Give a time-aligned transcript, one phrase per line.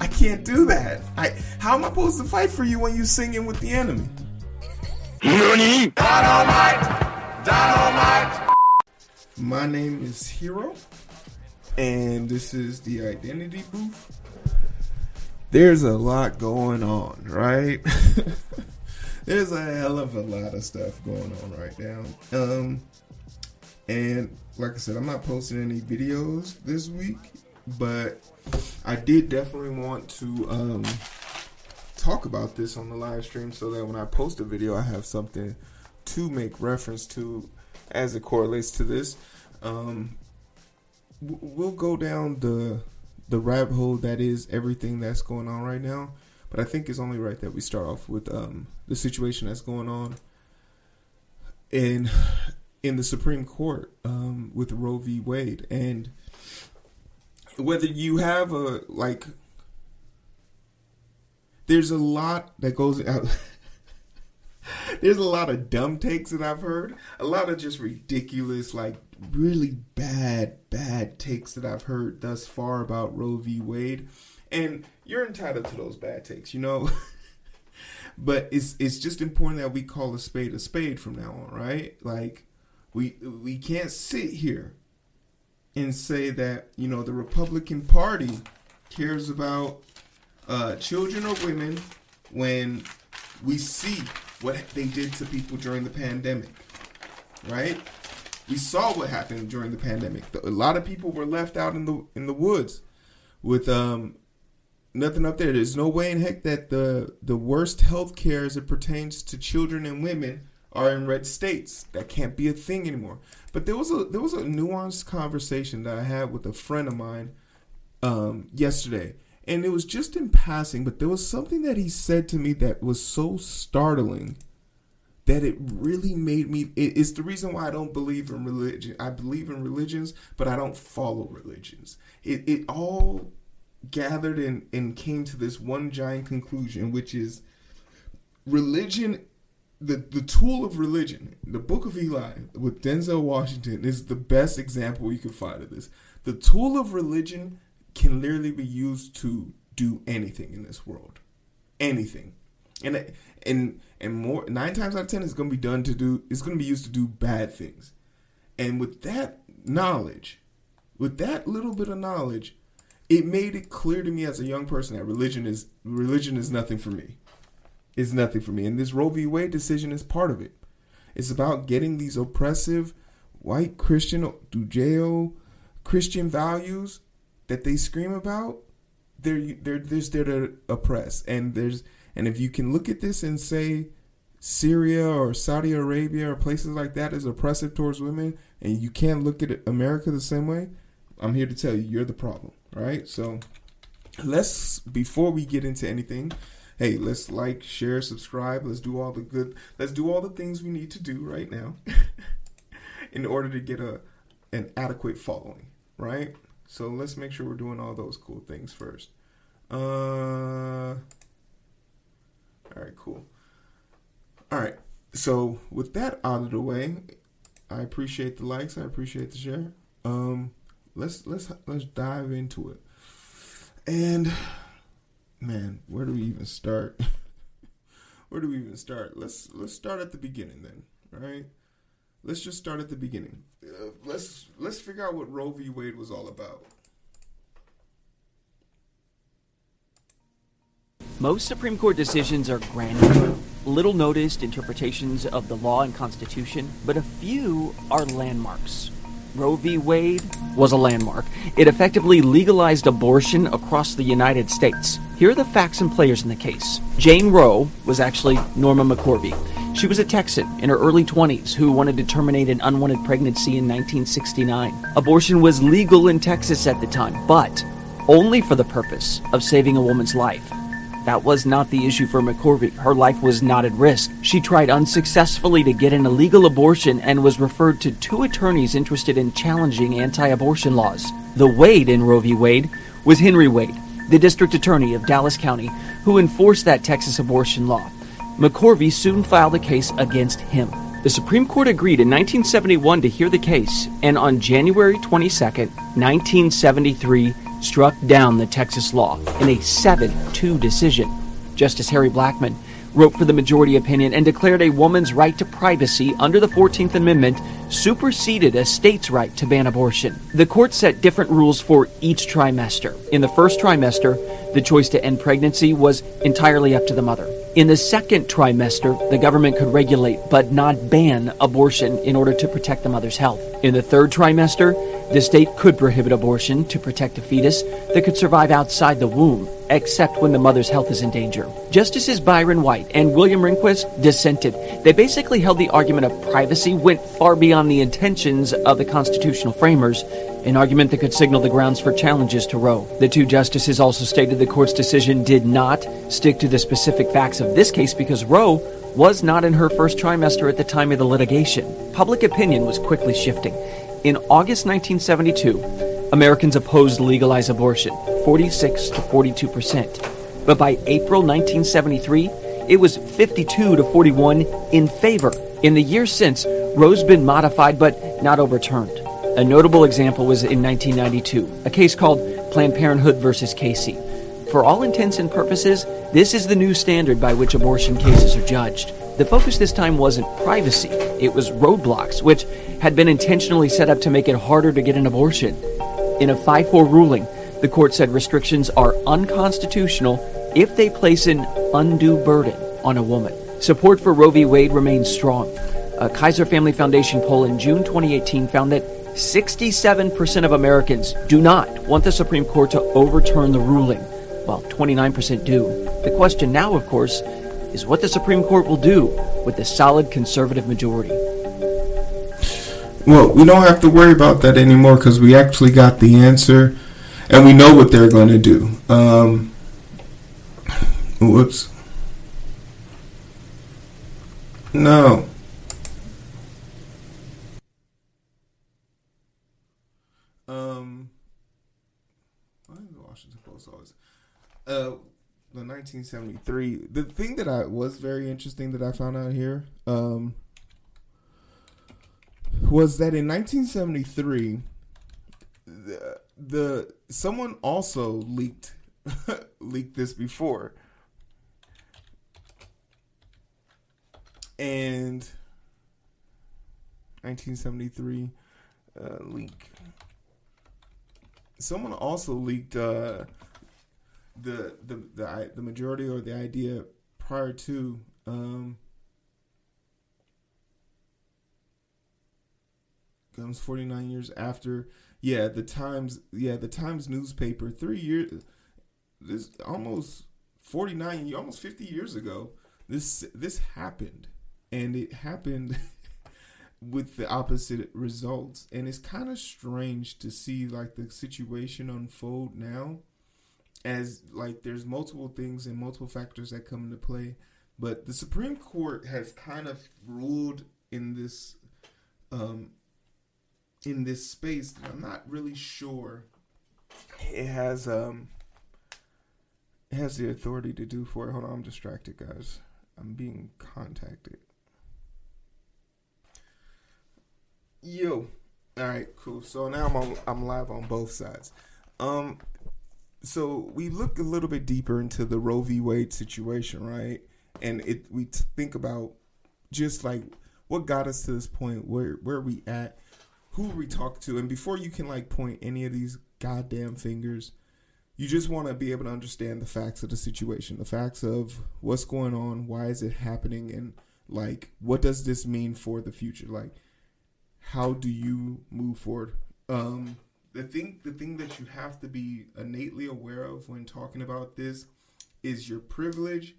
[0.00, 1.00] I can't do that.
[1.16, 4.08] I how am I supposed to fight for you when you singing with the enemy?
[5.22, 5.90] NANI?
[5.90, 7.44] Dynamite!
[7.44, 8.54] Dynamite!
[9.38, 10.76] My name is Heero,
[11.78, 14.20] and this is the Identity Booth.
[15.50, 17.80] There's a lot going on, right?
[19.24, 22.04] There's a hell of a lot of stuff going on right now.
[22.32, 22.80] Um,
[23.88, 27.18] and like I said, I'm not posting any videos this week,
[27.78, 28.20] but
[28.84, 30.84] I did definitely want to um,
[31.96, 34.82] talk about this on the live stream so that when I post a video, I
[34.82, 35.56] have something
[36.04, 37.48] to make reference to
[37.90, 39.16] as it correlates to this.
[39.62, 40.16] Um,
[41.20, 42.80] we'll go down the
[43.28, 46.12] the rabbit hole that is everything that's going on right now,
[46.50, 49.62] but I think it's only right that we start off with um, the situation that's
[49.62, 50.16] going on
[51.70, 52.10] in
[52.82, 55.20] in the Supreme Court um, with Roe v.
[55.20, 56.10] Wade, and
[57.56, 59.26] whether you have a like,
[61.66, 63.26] there's a lot that goes out.
[65.00, 68.96] there's a lot of dumb takes that I've heard, a lot of just ridiculous, like
[69.30, 73.60] really bad, bad takes that I've heard thus far about Roe v.
[73.60, 74.08] Wade,
[74.50, 76.90] and you're entitled to those bad takes, you know.
[78.18, 81.58] but it's it's just important that we call a spade a spade from now on,
[81.58, 81.96] right?
[82.02, 82.44] Like
[82.92, 84.74] we we can't sit here
[85.76, 88.40] and say that you know the Republican Party
[88.90, 89.82] cares about
[90.48, 91.80] uh, children or women
[92.30, 92.84] when
[93.44, 94.02] we see
[94.40, 96.50] what they did to people during the pandemic,
[97.48, 97.80] right?
[98.48, 100.24] We saw what happened during the pandemic.
[100.44, 102.82] A lot of people were left out in the in the woods
[103.42, 104.16] with um
[104.92, 105.52] nothing up there.
[105.52, 109.38] There's no way in heck that the the worst health care as it pertains to
[109.38, 111.84] children and women are in red states.
[111.92, 113.18] That can't be a thing anymore.
[113.52, 116.88] But there was a there was a nuanced conversation that I had with a friend
[116.88, 117.32] of mine
[118.02, 119.14] um, yesterday,
[119.46, 120.84] and it was just in passing.
[120.84, 124.36] But there was something that he said to me that was so startling
[125.26, 126.72] that it really made me.
[126.76, 128.96] It, it's the reason why I don't believe in religion.
[128.98, 131.96] I believe in religions, but I don't follow religions.
[132.24, 133.32] It it all
[133.90, 137.42] gathered and and came to this one giant conclusion, which is
[138.46, 139.24] religion
[139.80, 144.58] the the tool of religion, the Book of Eli with Denzel Washington is the best
[144.58, 145.90] example you can find of this.
[146.24, 147.60] The tool of religion
[147.94, 151.20] can literally be used to do anything in this world,
[151.80, 152.34] anything,
[152.82, 153.12] and
[153.44, 156.22] and and more nine times out of ten it's going to be done to do.
[156.30, 157.92] It's going to be used to do bad things,
[158.58, 160.40] and with that knowledge,
[160.98, 162.56] with that little bit of knowledge,
[163.08, 166.50] it made it clear to me as a young person that religion is religion is
[166.50, 167.16] nothing for me
[167.96, 168.66] is nothing for me.
[168.66, 169.26] And this Roe v.
[169.26, 170.52] Wade decision is part of it.
[171.14, 172.92] It's about getting these oppressive
[173.38, 175.34] white Christian, Judeo
[175.84, 177.00] Christian values
[177.46, 178.58] that they scream about.
[179.18, 181.22] They're they're just there to oppress.
[181.26, 181.84] And there's
[182.16, 183.88] and if you can look at this and say
[184.40, 189.24] Syria or Saudi Arabia or places like that is oppressive towards women, and you can't
[189.24, 190.68] look at America the same way,
[191.20, 192.52] I'm here to tell you you're the problem.
[192.74, 193.06] Right?
[193.06, 193.40] So
[194.22, 196.32] let's before we get into anything
[196.78, 198.66] hey, let's like, share, subscribe.
[198.66, 199.54] Let's do all the good.
[199.78, 201.76] Let's do all the things we need to do right now
[203.12, 204.00] in order to get a
[204.52, 205.66] an adequate following,
[205.98, 206.34] right?
[206.66, 209.10] So let's make sure we're doing all those cool things first.
[209.70, 210.94] Uh,
[212.76, 213.24] all right, cool.
[214.50, 214.76] All right.
[215.12, 216.96] So with that out of the way,
[217.70, 218.78] I appreciate the likes.
[218.78, 219.72] I appreciate the share.
[220.04, 220.52] Um,
[220.94, 222.80] let's let's let's dive into it.
[223.86, 224.32] And
[225.46, 227.00] man, where do we even start?
[228.28, 229.16] where do we even start?
[229.16, 231.46] Let's let's start at the beginning then, right?
[232.22, 233.44] Let's just start at the beginning.
[233.62, 235.68] Uh, let's let's figure out what Roe v.
[235.68, 236.64] Wade was all about.
[241.20, 243.34] Most Supreme Court decisions are granular,
[243.64, 248.90] little noticed interpretations of the law and Constitution, but a few are landmarks.
[249.34, 249.78] Roe v.
[249.78, 250.22] Wade
[250.54, 251.24] was a landmark.
[251.56, 255.00] It effectively legalized abortion across the United States.
[255.16, 256.80] Here are the facts and players in the case.
[256.98, 259.34] Jane Roe was actually Norma McCorvey.
[259.76, 263.58] She was a Texan in her early 20s who wanted to terminate an unwanted pregnancy
[263.58, 264.72] in 1969.
[264.94, 267.64] Abortion was legal in Texas at the time, but
[268.06, 270.48] only for the purpose of saving a woman's life.
[271.04, 272.72] That was not the issue for McCorvey.
[272.72, 274.10] Her life was not at risk.
[274.22, 279.18] She tried unsuccessfully to get an illegal abortion and was referred to two attorneys interested
[279.18, 281.12] in challenging anti abortion laws.
[281.36, 282.34] The Wade in Roe v.
[282.34, 282.70] Wade
[283.04, 283.74] was Henry Wade,
[284.08, 285.70] the district attorney of Dallas County,
[286.04, 287.90] who enforced that Texas abortion law.
[288.38, 290.70] McCorvey soon filed a case against him.
[291.02, 297.34] The Supreme Court agreed in 1971 to hear the case, and on January 22, 1973,
[297.64, 301.10] struck down the Texas law in a 7 2 decision.
[301.54, 302.54] Justice Harry Blackmun
[302.94, 306.94] wrote for the majority opinion and declared a woman's right to privacy under the 14th
[306.94, 307.40] Amendment
[307.72, 310.14] superseded a state's right to ban abortion.
[310.34, 312.96] The court set different rules for each trimester.
[313.08, 314.14] In the first trimester,
[314.54, 317.28] the choice to end pregnancy was entirely up to the mother.
[317.56, 322.48] In the second trimester, the government could regulate but not ban abortion in order to
[322.48, 323.40] protect the mother's health.
[323.62, 324.74] In the third trimester,
[325.12, 329.48] the state could prohibit abortion to protect a fetus that could survive outside the womb,
[329.70, 331.48] except when the mother's health is in danger.
[331.70, 334.54] Justices Byron White and William Rehnquist dissented.
[334.84, 339.52] They basically held the argument of privacy went far beyond the intentions of the constitutional
[339.52, 340.02] framers,
[340.44, 342.86] an argument that could signal the grounds for challenges to Roe.
[343.00, 347.40] The two justices also stated the court's decision did not stick to the specific facts
[347.40, 348.56] of this case because Roe
[348.94, 351.64] was not in her first trimester at the time of the litigation.
[351.92, 353.54] Public opinion was quickly shifting.
[354.04, 357.92] In August 1972, Americans opposed legalized abortion,
[358.24, 360.00] 46 to 42 percent.
[360.46, 362.30] But by April 1973,
[362.68, 365.32] it was 52 to 41 in favor.
[365.64, 366.46] In the years since,
[366.76, 368.96] Roe's been modified but not overturned.
[369.36, 372.20] A notable example was in 1992, a case called
[372.52, 373.98] Planned Parenthood versus Casey.
[374.52, 378.46] For all intents and purposes, this is the new standard by which abortion cases are
[378.46, 378.92] judged.
[379.18, 382.46] The focus this time wasn't privacy, it was roadblocks, which
[382.80, 385.56] had been intentionally set up to make it harder to get an abortion.
[386.20, 387.26] In a 5 4 ruling,
[387.60, 390.20] the court said restrictions are unconstitutional
[390.54, 393.32] if they place an undue burden on a woman.
[393.60, 394.44] Support for Roe v.
[394.44, 395.50] Wade remains strong.
[395.98, 398.84] A Kaiser Family Foundation poll in June 2018 found that
[399.14, 404.00] 67% of Americans do not want the Supreme Court to overturn the ruling,
[404.46, 405.62] while 29% do.
[406.04, 407.22] The question now, of course,
[407.72, 409.06] is what the Supreme Court will do
[409.44, 411.33] with the solid conservative majority.
[413.06, 416.74] Well, we don't have to worry about that anymore because we actually got the answer
[417.28, 418.70] and we know what they're going to do.
[418.88, 419.52] Um,
[421.20, 421.70] whoops.
[424.72, 425.28] No.
[430.48, 431.10] Um,
[432.66, 433.92] why is the Washington Post always?
[434.66, 434.96] Uh,
[435.52, 436.86] the 1973.
[436.90, 440.34] The thing that I was very interesting that I found out here, um,
[442.62, 444.60] was that in 1973,
[445.66, 448.74] the, the someone also leaked
[449.60, 450.74] leaked this before,
[454.58, 455.28] and
[457.22, 458.30] 1973
[459.00, 459.70] uh, leak.
[461.58, 463.24] Someone also leaked uh,
[464.40, 466.84] the the the the majority or the idea
[467.18, 468.00] prior to.
[468.26, 468.78] Um,
[473.36, 474.88] comes 49 years after.
[475.20, 478.44] Yeah the times yeah the times newspaper three years
[479.20, 480.24] this almost
[480.60, 482.50] 49 almost 50 years ago
[482.88, 484.28] this this happened.
[484.72, 485.78] And it happened
[486.80, 488.66] with the opposite results.
[488.72, 492.98] And it's kind of strange to see like the situation unfold now
[493.84, 497.36] as like there's multiple things and multiple factors that come into play.
[497.78, 501.56] But the supreme court has kind of ruled in this
[502.32, 502.70] um
[503.86, 506.24] in this space that i'm not really sure
[507.32, 508.28] it has um
[509.90, 512.60] it has the authority to do for it hold on i'm distracted guys
[512.98, 514.38] i'm being contacted
[517.84, 518.26] Yo.
[518.78, 519.42] All right, cool.
[519.42, 521.52] So now I'm on, I'm live on both sides.
[522.00, 522.38] Um,
[523.22, 525.82] so we look a little bit deeper into the Roe v.
[525.82, 527.20] Wade situation, right?
[527.60, 528.24] And it we
[528.56, 529.12] think about
[529.70, 530.22] just like
[530.68, 532.98] what got us to this point, where where we at,
[533.54, 537.52] who we talk to, and before you can like point any of these goddamn fingers,
[538.16, 541.22] you just want to be able to understand the facts of the situation, the facts
[541.22, 543.94] of what's going on, why is it happening, and
[544.28, 546.74] like what does this mean for the future, like
[547.70, 549.34] how do you move forward?
[549.68, 550.16] Um,
[550.52, 554.56] the thing, the thing that you have to be innately aware of when talking about
[554.56, 554.86] this
[555.42, 556.56] is your privilege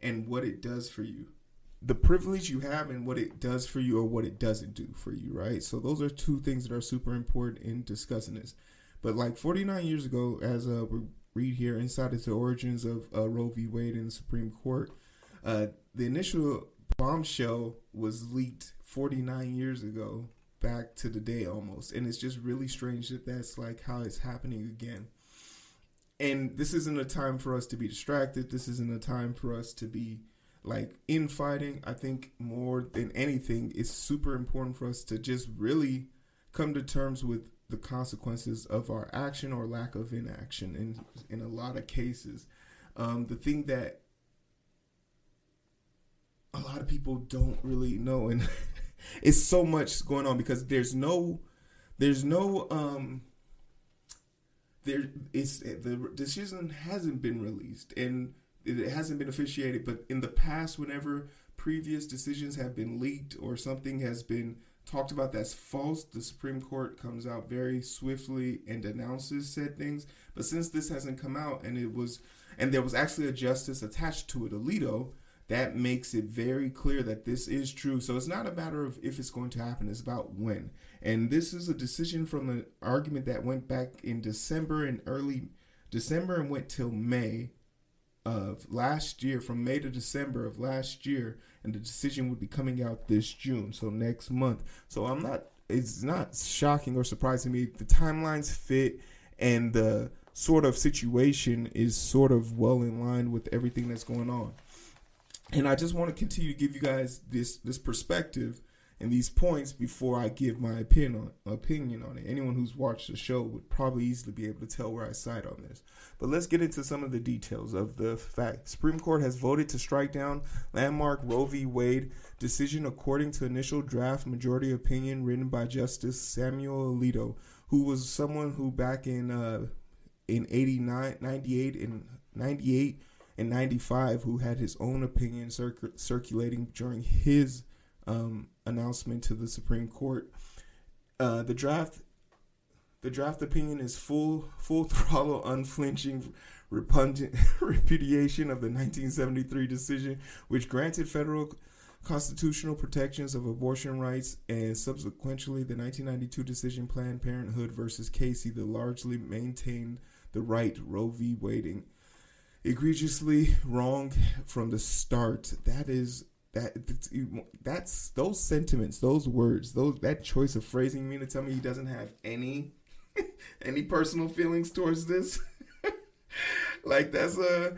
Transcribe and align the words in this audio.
and 0.00 0.26
what 0.26 0.44
it 0.44 0.60
does 0.60 0.90
for 0.90 1.02
you. 1.02 1.28
The 1.86 1.94
privilege 1.94 2.48
you 2.48 2.60
have 2.60 2.88
and 2.88 3.06
what 3.06 3.18
it 3.18 3.40
does 3.40 3.66
for 3.66 3.80
you, 3.80 3.98
or 3.98 4.04
what 4.04 4.24
it 4.24 4.38
doesn't 4.38 4.74
do 4.74 4.88
for 4.94 5.12
you, 5.12 5.32
right? 5.32 5.62
So 5.62 5.78
those 5.78 6.00
are 6.00 6.08
two 6.08 6.40
things 6.40 6.66
that 6.66 6.74
are 6.74 6.80
super 6.80 7.14
important 7.14 7.62
in 7.62 7.84
discussing 7.84 8.34
this. 8.34 8.54
But 9.02 9.16
like 9.16 9.36
49 9.36 9.84
years 9.84 10.06
ago, 10.06 10.38
as 10.42 10.66
uh, 10.66 10.86
we 10.90 11.00
read 11.34 11.56
here, 11.56 11.78
inside 11.78 12.14
of 12.14 12.24
the 12.24 12.30
origins 12.30 12.86
of 12.86 13.06
uh, 13.14 13.28
Roe 13.28 13.52
v. 13.54 13.66
Wade 13.66 13.96
in 13.96 14.06
the 14.06 14.10
Supreme 14.10 14.50
Court, 14.50 14.90
uh, 15.44 15.66
the 15.94 16.06
initial 16.06 16.68
bombshell 16.96 17.76
was 17.92 18.32
leaked 18.32 18.72
49 18.82 19.54
years 19.54 19.82
ago 19.82 20.28
back 20.60 20.94
to 20.96 21.08
the 21.08 21.20
day 21.20 21.46
almost 21.46 21.92
and 21.92 22.06
it's 22.06 22.16
just 22.16 22.38
really 22.38 22.68
strange 22.68 23.08
that 23.10 23.26
that's 23.26 23.58
like 23.58 23.82
how 23.82 24.00
it's 24.00 24.18
happening 24.18 24.62
again 24.62 25.08
and 26.18 26.56
this 26.56 26.72
isn't 26.72 26.98
a 26.98 27.04
time 27.04 27.38
for 27.38 27.54
us 27.54 27.66
to 27.66 27.76
be 27.76 27.88
distracted 27.88 28.50
this 28.50 28.68
isn't 28.68 28.94
a 28.94 28.98
time 28.98 29.34
for 29.34 29.54
us 29.54 29.72
to 29.74 29.86
be 29.86 30.20
like 30.64 30.96
infighting 31.06 31.82
i 31.84 31.92
think 31.92 32.32
more 32.38 32.88
than 32.92 33.12
anything 33.12 33.70
it's 33.74 33.90
super 33.90 34.34
important 34.34 34.76
for 34.76 34.88
us 34.88 35.04
to 35.04 35.18
just 35.18 35.48
really 35.56 36.06
come 36.52 36.72
to 36.72 36.82
terms 36.82 37.24
with 37.24 37.50
the 37.70 37.76
consequences 37.76 38.66
of 38.66 38.90
our 38.90 39.08
action 39.12 39.52
or 39.52 39.66
lack 39.66 39.94
of 39.94 40.12
inaction 40.12 40.76
in 40.76 41.04
in 41.28 41.42
a 41.44 41.48
lot 41.48 41.76
of 41.76 41.86
cases. 41.86 42.46
Um, 42.96 43.26
the 43.26 43.34
thing 43.34 43.64
that 43.64 44.00
a 46.52 46.60
lot 46.60 46.80
of 46.80 46.86
people 46.86 47.16
don't 47.16 47.58
really 47.62 47.98
know, 47.98 48.28
and 48.28 48.48
it's 49.22 49.42
so 49.42 49.64
much 49.64 50.04
going 50.06 50.26
on 50.26 50.36
because 50.38 50.66
there's 50.66 50.94
no, 50.94 51.40
there's 51.98 52.24
no, 52.24 52.68
um, 52.70 53.22
there 54.84 55.10
is 55.32 55.60
the 55.60 56.10
decision 56.14 56.70
hasn't 56.70 57.20
been 57.20 57.42
released 57.42 57.92
and 57.96 58.34
it 58.64 58.90
hasn't 58.90 59.18
been 59.18 59.28
officiated. 59.28 59.84
But 59.84 60.04
in 60.08 60.20
the 60.20 60.28
past, 60.28 60.78
whenever 60.78 61.28
previous 61.56 62.06
decisions 62.06 62.56
have 62.56 62.74
been 62.74 63.00
leaked 63.00 63.36
or 63.40 63.56
something 63.56 64.00
has 64.00 64.22
been 64.22 64.56
talked 64.86 65.12
about 65.12 65.32
that's 65.32 65.54
false, 65.54 66.04
the 66.04 66.20
Supreme 66.20 66.60
Court 66.60 67.00
comes 67.00 67.26
out 67.26 67.48
very 67.48 67.80
swiftly 67.80 68.60
and 68.68 68.84
announces 68.84 69.48
said 69.48 69.76
things. 69.76 70.06
But 70.34 70.44
since 70.44 70.68
this 70.68 70.88
hasn't 70.88 71.20
come 71.20 71.36
out 71.36 71.64
and 71.64 71.78
it 71.78 71.94
was, 71.94 72.20
and 72.58 72.72
there 72.72 72.82
was 72.82 72.94
actually 72.94 73.28
a 73.28 73.32
justice 73.32 73.82
attached 73.82 74.28
to 74.28 74.46
it, 74.46 74.52
Alito, 74.52 75.12
that 75.48 75.76
makes 75.76 76.14
it 76.14 76.24
very 76.24 76.70
clear 76.70 77.02
that 77.02 77.24
this 77.24 77.48
is 77.48 77.72
true. 77.72 78.00
So 78.00 78.16
it's 78.16 78.28
not 78.28 78.46
a 78.46 78.52
matter 78.52 78.84
of 78.84 78.98
if 79.02 79.18
it's 79.18 79.30
going 79.30 79.50
to 79.50 79.62
happen, 79.62 79.88
it's 79.88 80.00
about 80.00 80.34
when. 80.34 80.70
And 81.02 81.30
this 81.30 81.52
is 81.52 81.68
a 81.68 81.74
decision 81.74 82.24
from 82.24 82.48
an 82.48 82.66
argument 82.80 83.26
that 83.26 83.44
went 83.44 83.68
back 83.68 84.02
in 84.02 84.22
December 84.22 84.86
and 84.86 85.02
early 85.06 85.48
December 85.90 86.40
and 86.40 86.50
went 86.50 86.68
till 86.68 86.90
May 86.90 87.50
of 88.24 88.66
last 88.70 89.22
year, 89.22 89.40
from 89.40 89.64
May 89.64 89.78
to 89.80 89.90
December 89.90 90.46
of 90.46 90.58
last 90.58 91.06
year, 91.06 91.38
and 91.62 91.74
the 91.74 91.78
decision 91.78 92.28
would 92.30 92.40
be 92.40 92.46
coming 92.46 92.82
out 92.82 93.08
this 93.08 93.32
June, 93.32 93.72
so 93.72 93.90
next 93.90 94.30
month. 94.30 94.62
So 94.88 95.06
I'm 95.06 95.20
not, 95.20 95.44
it's 95.68 96.02
not 96.02 96.34
shocking 96.34 96.96
or 96.96 97.04
surprising 97.04 97.52
me. 97.52 97.66
The 97.76 97.84
timelines 97.84 98.54
fit, 98.54 99.00
and 99.38 99.72
the 99.72 100.10
sort 100.32 100.64
of 100.64 100.76
situation 100.76 101.70
is 101.74 101.96
sort 101.96 102.32
of 102.32 102.58
well 102.58 102.82
in 102.82 103.00
line 103.00 103.30
with 103.32 103.48
everything 103.52 103.88
that's 103.88 104.04
going 104.04 104.30
on. 104.30 104.52
And 105.52 105.68
I 105.68 105.74
just 105.74 105.94
want 105.94 106.08
to 106.08 106.18
continue 106.18 106.52
to 106.52 106.58
give 106.58 106.74
you 106.74 106.80
guys 106.80 107.20
this 107.30 107.58
this 107.58 107.78
perspective 107.78 108.60
and 109.00 109.12
these 109.12 109.28
points 109.28 109.72
before 109.72 110.18
I 110.18 110.28
give 110.28 110.60
my 110.60 110.78
opinion 110.78 111.30
on 111.46 111.52
opinion 111.52 112.02
on 112.02 112.16
it. 112.18 112.24
Anyone 112.26 112.54
who's 112.54 112.76
watched 112.76 113.10
the 113.10 113.16
show 113.16 113.42
would 113.42 113.68
probably 113.68 114.04
easily 114.04 114.32
be 114.32 114.46
able 114.46 114.60
to 114.60 114.76
tell 114.76 114.92
where 114.92 115.06
I 115.06 115.12
side 115.12 115.46
on 115.46 115.62
this. 115.68 115.82
But 116.18 116.28
let's 116.28 116.46
get 116.46 116.62
into 116.62 116.84
some 116.84 117.02
of 117.02 117.10
the 117.10 117.20
details 117.20 117.74
of 117.74 117.96
the 117.96 118.16
fact. 118.16 118.68
Supreme 118.68 119.00
Court 119.00 119.20
has 119.22 119.36
voted 119.36 119.68
to 119.70 119.78
strike 119.78 120.12
down 120.12 120.42
landmark 120.72 121.20
Roe 121.24 121.44
v. 121.44 121.66
Wade 121.66 122.12
decision 122.38 122.86
according 122.86 123.32
to 123.32 123.44
initial 123.44 123.82
draft 123.82 124.26
majority 124.26 124.72
opinion 124.72 125.24
written 125.24 125.48
by 125.48 125.66
Justice 125.66 126.20
Samuel 126.20 126.94
Alito, 126.94 127.34
who 127.68 127.84
was 127.84 128.08
someone 128.08 128.52
who 128.52 128.70
back 128.70 129.06
in 129.06 129.30
uh, 129.30 129.66
in 130.28 130.46
89, 130.50 131.18
98 131.20 131.76
and 131.76 132.04
98 132.34 133.02
and 133.36 133.50
95 133.50 134.22
who 134.22 134.38
had 134.38 134.58
his 134.58 134.76
own 134.78 135.02
opinion 135.02 135.50
circ- 135.50 135.92
circulating 135.96 136.68
during 136.74 137.02
his 137.02 137.64
um, 138.06 138.48
announcement 138.66 139.22
to 139.24 139.34
the 139.34 139.48
Supreme 139.48 139.88
Court. 139.88 140.30
Uh, 141.18 141.42
the 141.42 141.54
draft, 141.54 142.00
the 143.02 143.10
draft 143.10 143.42
opinion 143.42 143.80
is 143.80 143.96
full, 143.96 144.48
full 144.58 144.84
throttle, 144.88 145.44
unflinching, 145.46 146.32
repugnant 146.70 147.34
repudiation 147.60 148.50
of 148.50 148.60
the 148.60 148.68
1973 148.68 149.66
decision, 149.66 150.18
which 150.48 150.68
granted 150.68 151.08
federal 151.08 151.52
constitutional 152.02 152.74
protections 152.74 153.34
of 153.34 153.46
abortion 153.46 153.98
rights, 153.98 154.36
and 154.48 154.76
subsequently 154.76 155.62
the 155.62 155.76
1992 155.76 156.42
decision 156.42 156.86
Planned 156.86 157.22
Parenthood 157.22 157.72
versus 157.72 158.10
Casey 158.10 158.50
that 158.50 158.66
largely 158.66 159.16
maintained 159.16 159.98
the 160.32 160.42
right 160.42 160.76
Roe 160.84 161.08
v. 161.08 161.34
Wade 161.40 161.82
egregiously 162.64 163.56
wrong 163.64 164.10
from 164.46 164.70
the 164.70 164.78
start. 164.78 165.52
That 165.64 165.88
is 165.88 166.24
that 166.54 166.74
that's 167.62 168.10
those 168.10 168.42
sentiments, 168.42 168.98
those 168.98 169.28
words, 169.28 169.72
those 169.72 169.98
that 170.00 170.24
choice 170.24 170.56
of 170.56 170.64
phrasing 170.64 171.08
mean 171.08 171.20
to 171.20 171.26
tell 171.26 171.42
me 171.42 171.52
he 171.52 171.60
doesn't 171.60 171.86
have 171.86 172.10
any 172.24 172.72
any 173.62 173.82
personal 173.82 174.28
feelings 174.28 174.70
towards 174.70 175.06
this. 175.06 175.40
like 176.84 177.12
that's 177.12 177.38
a 177.38 177.76